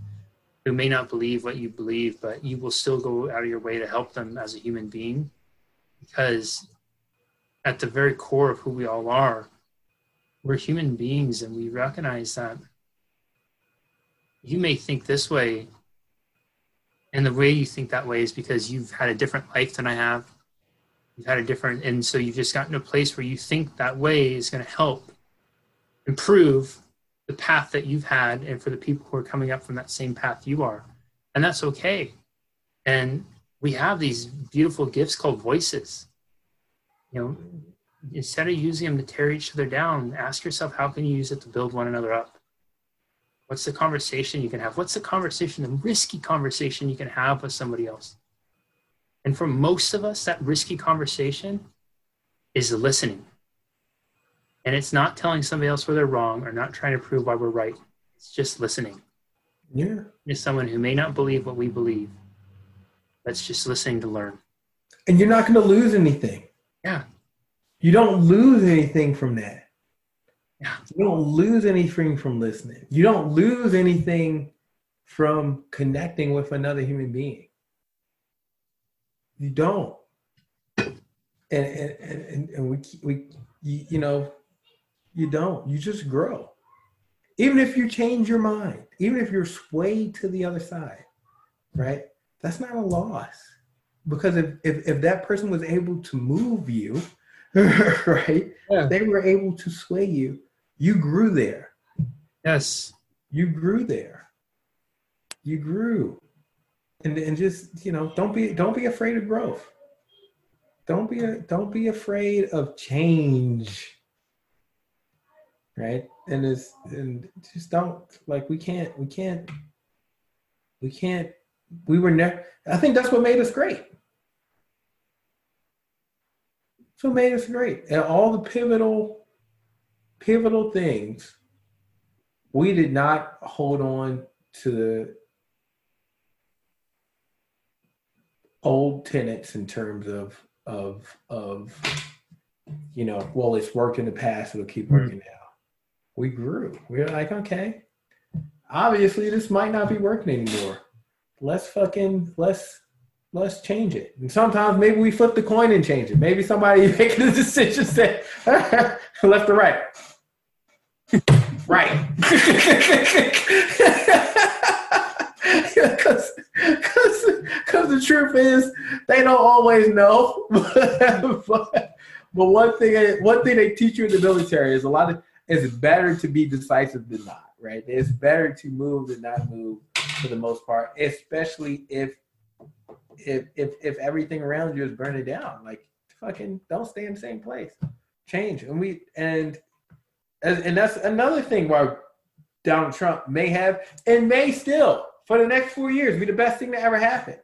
[0.65, 3.61] who may not believe what you believe but you will still go out of your
[3.61, 5.31] way to help them as a human being.
[6.01, 6.67] Because
[7.65, 9.49] at the very core of who we all are
[10.43, 12.57] we're human beings and we recognize that
[14.43, 15.67] you may think this way
[17.13, 19.87] and the way you think that way is because you've had a different life than
[19.87, 20.25] i have
[21.21, 23.77] you've had a different and so you've just gotten to a place where you think
[23.77, 25.13] that way is going to help
[26.07, 26.79] improve
[27.27, 29.91] the path that you've had and for the people who are coming up from that
[29.91, 30.83] same path you are.
[31.35, 32.15] And that's okay.
[32.87, 33.27] And
[33.61, 36.09] we have these beautiful gifts called voices.
[37.13, 37.37] You know
[38.15, 41.33] instead of using them to tear each other down ask yourself how can you use
[41.33, 42.39] it to build one another up?
[43.49, 44.79] What's the conversation you can have?
[44.79, 48.17] What's the conversation the risky conversation you can have with somebody else
[49.25, 51.67] and for most of us, that risky conversation
[52.55, 53.27] is listening.
[54.65, 57.35] And it's not telling somebody else where they're wrong or not trying to prove why
[57.35, 57.75] we're right.
[58.17, 59.01] It's just listening.
[59.73, 60.01] Yeah.
[60.27, 62.11] It's someone who may not believe what we believe.
[63.25, 64.39] That's just listening to learn.
[65.07, 66.45] And you're not going to lose anything.
[66.85, 67.05] Yeah.
[67.81, 69.69] You don't lose anything from that.
[70.61, 70.77] Yeah.
[70.95, 72.87] You don't lose anything from listening.
[72.91, 74.53] You don't lose anything
[75.05, 77.47] from connecting with another human being.
[79.41, 79.97] You don't.
[80.77, 80.95] And
[81.51, 83.27] and and, and we we
[83.63, 84.33] you, you know
[85.15, 85.69] you don't.
[85.69, 86.51] You just grow.
[87.39, 91.05] Even if you change your mind, even if you're swayed to the other side,
[91.75, 92.05] right?
[92.43, 93.35] That's not a loss.
[94.07, 97.01] Because if if, if that person was able to move you,
[97.55, 98.53] right?
[98.71, 98.87] Yeah.
[98.87, 100.39] They were able to sway you.
[100.77, 101.71] You grew there.
[102.45, 102.93] Yes.
[103.31, 104.29] You grew there.
[105.43, 106.21] You grew.
[107.05, 109.67] And and just, you know, don't be don't be afraid of growth.
[110.87, 113.97] Don't be don't be afraid of change.
[115.77, 116.09] Right?
[116.29, 119.51] And it's and just don't like we can't we can't
[120.83, 121.31] we can't
[121.87, 123.85] we were never I think that's what made us great.
[127.01, 127.85] What made us great.
[127.89, 129.27] And all the pivotal
[130.19, 131.35] pivotal things
[132.53, 135.15] we did not hold on to the
[138.63, 141.75] old tenets in terms of of of
[142.95, 145.27] you know well it's worked in the past it'll keep working mm.
[145.27, 145.37] now.
[146.17, 146.79] We grew.
[146.89, 147.83] We were like okay
[148.73, 150.79] obviously this might not be working anymore.
[151.41, 152.81] Let's fucking let's
[153.33, 154.15] let's change it.
[154.21, 156.19] And sometimes maybe we flip the coin and change it.
[156.19, 159.83] Maybe somebody making the decision say left or right.
[161.67, 162.07] Right.
[165.75, 166.33] Because
[167.81, 168.73] because the truth is
[169.09, 170.49] they don't always know.
[171.47, 171.97] But,
[172.33, 175.23] but, one thing one thing they teach you in the military is a lot of
[175.49, 177.85] it's better to be decisive than not right?
[177.87, 179.79] It's better to move than not move
[180.21, 182.15] for the most part especially if
[183.19, 185.65] if if, if everything around you is burning down.
[185.65, 185.85] Like
[186.21, 187.73] fucking don't stay in the same place.
[188.27, 188.63] Change.
[188.63, 189.59] And we and
[190.43, 191.97] and that's another thing why
[192.63, 196.59] Donald Trump may have and may still for the next four years be the best
[196.59, 197.37] thing to ever happen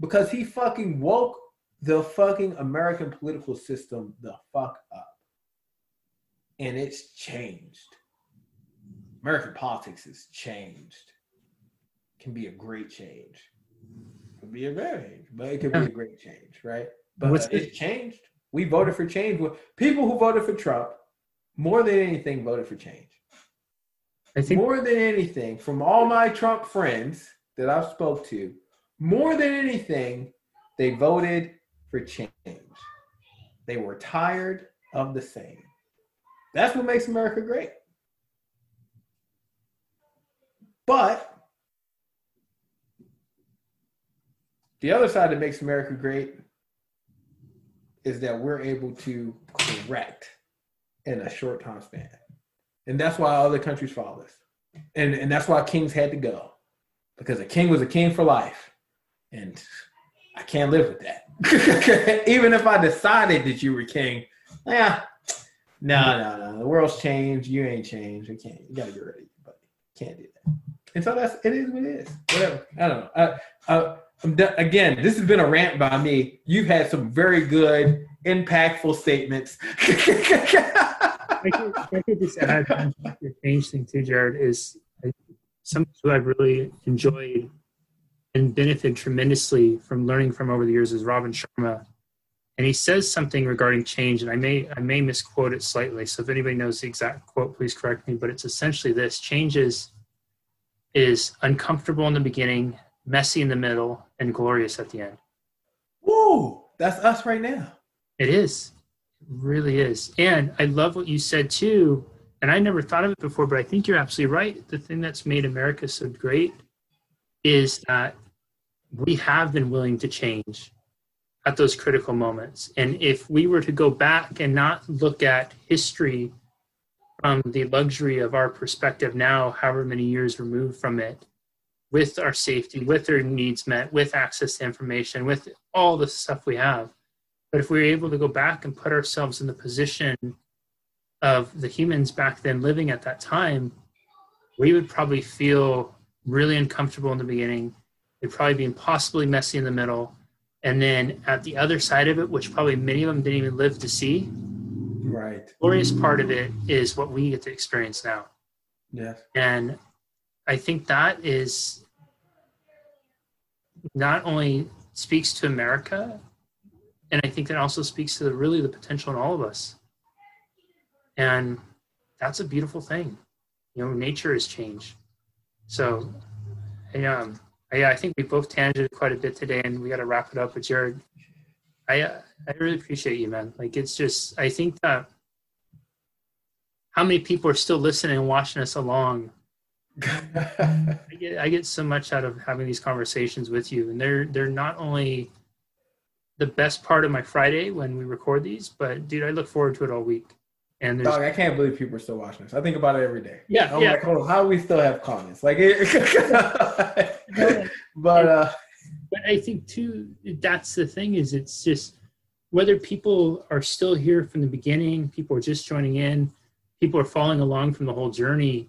[0.00, 1.38] because he fucking woke
[1.82, 5.08] the fucking American political system the fuck up.
[6.58, 7.96] And it's changed.
[9.22, 11.12] American politics has changed.
[12.20, 13.50] Can be a great change.
[14.40, 16.88] Could be a very, but it could be a great change, right?
[17.18, 18.20] But What's it's changed.
[18.52, 19.40] We voted for change.
[19.76, 20.90] People who voted for Trump,
[21.56, 23.08] more than anything, voted for change.
[24.36, 28.54] I think more than anything, from all my Trump friends that I've spoke to,
[28.98, 30.32] more than anything,
[30.78, 31.52] they voted
[31.90, 32.30] for change.
[33.66, 35.58] They were tired of the same.
[36.54, 37.70] That's what makes America great.
[40.86, 41.34] But
[44.80, 46.34] the other side that makes America great
[48.04, 50.30] is that we're able to correct
[51.06, 52.10] in a short time span.
[52.86, 54.32] And that's why other countries follow us.
[54.94, 56.52] And, and that's why kings had to go.
[57.16, 58.73] Because a king was a king for life.
[59.34, 59.60] And
[60.36, 62.28] I can't live with that.
[62.28, 64.24] Even if I decided that you were king,
[64.66, 65.02] yeah,
[65.80, 66.40] no, mm-hmm.
[66.40, 66.58] no, no.
[66.60, 67.48] The world's changed.
[67.48, 68.28] You ain't changed.
[68.28, 68.60] You can't.
[68.68, 69.56] You gotta get rid of you, buddy.
[69.98, 70.54] Can't do that.
[70.94, 71.52] And so that's it.
[71.52, 72.08] Is what it is.
[72.32, 72.66] Whatever.
[72.78, 73.10] I don't know.
[73.16, 74.54] I, I, I'm done.
[74.56, 75.02] again.
[75.02, 76.40] This has been a rant by me.
[76.44, 79.58] You've had some very good, impactful statements.
[79.80, 82.66] I could, I could just add
[83.20, 84.78] the change thing too, Jared, is
[85.64, 87.50] something who I've really enjoyed
[88.34, 91.86] and benefited tremendously from learning from over the years is Robin Sharma.
[92.56, 96.06] And he says something regarding change, and I may I may misquote it slightly.
[96.06, 98.14] So if anybody knows the exact quote, please correct me.
[98.14, 99.90] But it's essentially this: change is,
[100.94, 105.18] is uncomfortable in the beginning, messy in the middle, and glorious at the end.
[106.02, 106.62] Woo!
[106.78, 107.72] That's us right now.
[108.18, 108.70] It is
[109.28, 110.12] really is.
[110.18, 112.04] And I love what you said too.
[112.42, 114.68] And I never thought of it before, but I think you're absolutely right.
[114.68, 116.52] The thing that's made America so great
[117.42, 118.14] is that
[118.96, 120.72] we have been willing to change
[121.46, 122.72] at those critical moments.
[122.76, 126.32] And if we were to go back and not look at history
[127.20, 131.24] from the luxury of our perspective now, however many years removed from it,
[131.90, 136.44] with our safety, with our needs met, with access to information, with all the stuff
[136.44, 136.92] we have,
[137.52, 140.16] but if we were able to go back and put ourselves in the position
[141.22, 143.70] of the humans back then living at that time,
[144.58, 145.94] we would probably feel
[146.26, 147.72] really uncomfortable in the beginning.
[148.24, 150.16] It'd probably be impossibly messy in the middle.
[150.62, 153.58] And then at the other side of it, which probably many of them didn't even
[153.58, 155.46] live to see, right.
[155.60, 158.24] glorious part of it is what we get to experience now.
[158.92, 159.12] Yeah.
[159.34, 159.78] And
[160.46, 161.84] I think that is
[163.94, 166.18] not only speaks to America
[167.10, 169.74] and I think that also speaks to the, really the potential in all of us.
[171.18, 171.58] And
[172.18, 173.18] that's a beautiful thing.
[173.74, 174.94] You know, nature has changed.
[175.66, 176.08] So,
[176.94, 177.38] I, um,
[177.74, 180.30] I, I think we both tangented quite a bit today, and we got to wrap
[180.32, 180.54] it up.
[180.54, 181.00] But Jared,
[181.88, 183.52] I, uh, I really appreciate you, man.
[183.58, 185.10] Like, it's just, I think that
[186.92, 189.30] how many people are still listening and watching us along.
[190.02, 194.24] I get, I get so much out of having these conversations with you, and they're
[194.24, 195.30] they're not only
[196.38, 199.76] the best part of my Friday when we record these, but dude, I look forward
[199.76, 200.26] to it all week.
[200.80, 202.54] And there's Dog, I can't believe people are still watching this.
[202.54, 203.40] I think about it every day.
[203.48, 203.92] Yeah, I'm yeah.
[203.92, 205.42] like, hold on, how do we still have comments?
[205.42, 207.20] Like, it,
[207.96, 208.52] but uh,
[209.10, 210.08] but I think too
[210.40, 211.96] that's the thing is it's just
[212.50, 216.32] whether people are still here from the beginning, people are just joining in,
[216.80, 218.68] people are following along from the whole journey.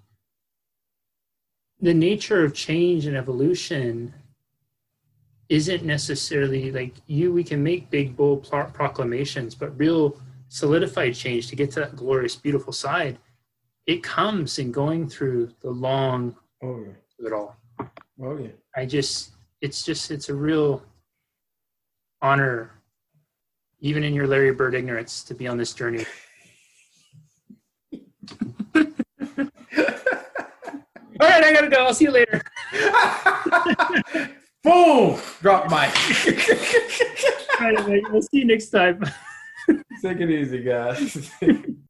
[1.82, 4.14] The nature of change and evolution
[5.49, 7.32] isn't necessarily like you.
[7.32, 10.18] We can make big bold pro- proclamations, but real
[10.56, 13.18] solidified change to get to that glorious, beautiful side,
[13.88, 16.34] it comes in going through the long
[16.64, 17.58] oh yeah, of it all.
[18.24, 18.47] oh yeah.
[18.74, 20.82] I just, it's just, it's a real
[22.22, 22.72] honor,
[23.82, 26.06] even in your Larry Bird ignorance, to be on this journey.
[31.18, 31.86] All right, I gotta go.
[31.86, 32.41] I'll see you later.
[34.64, 35.20] Boom!
[35.41, 35.91] Drop mic.
[37.60, 38.10] All right, mate.
[38.10, 39.03] we'll see you next time.
[40.01, 41.32] Take it easy, guys.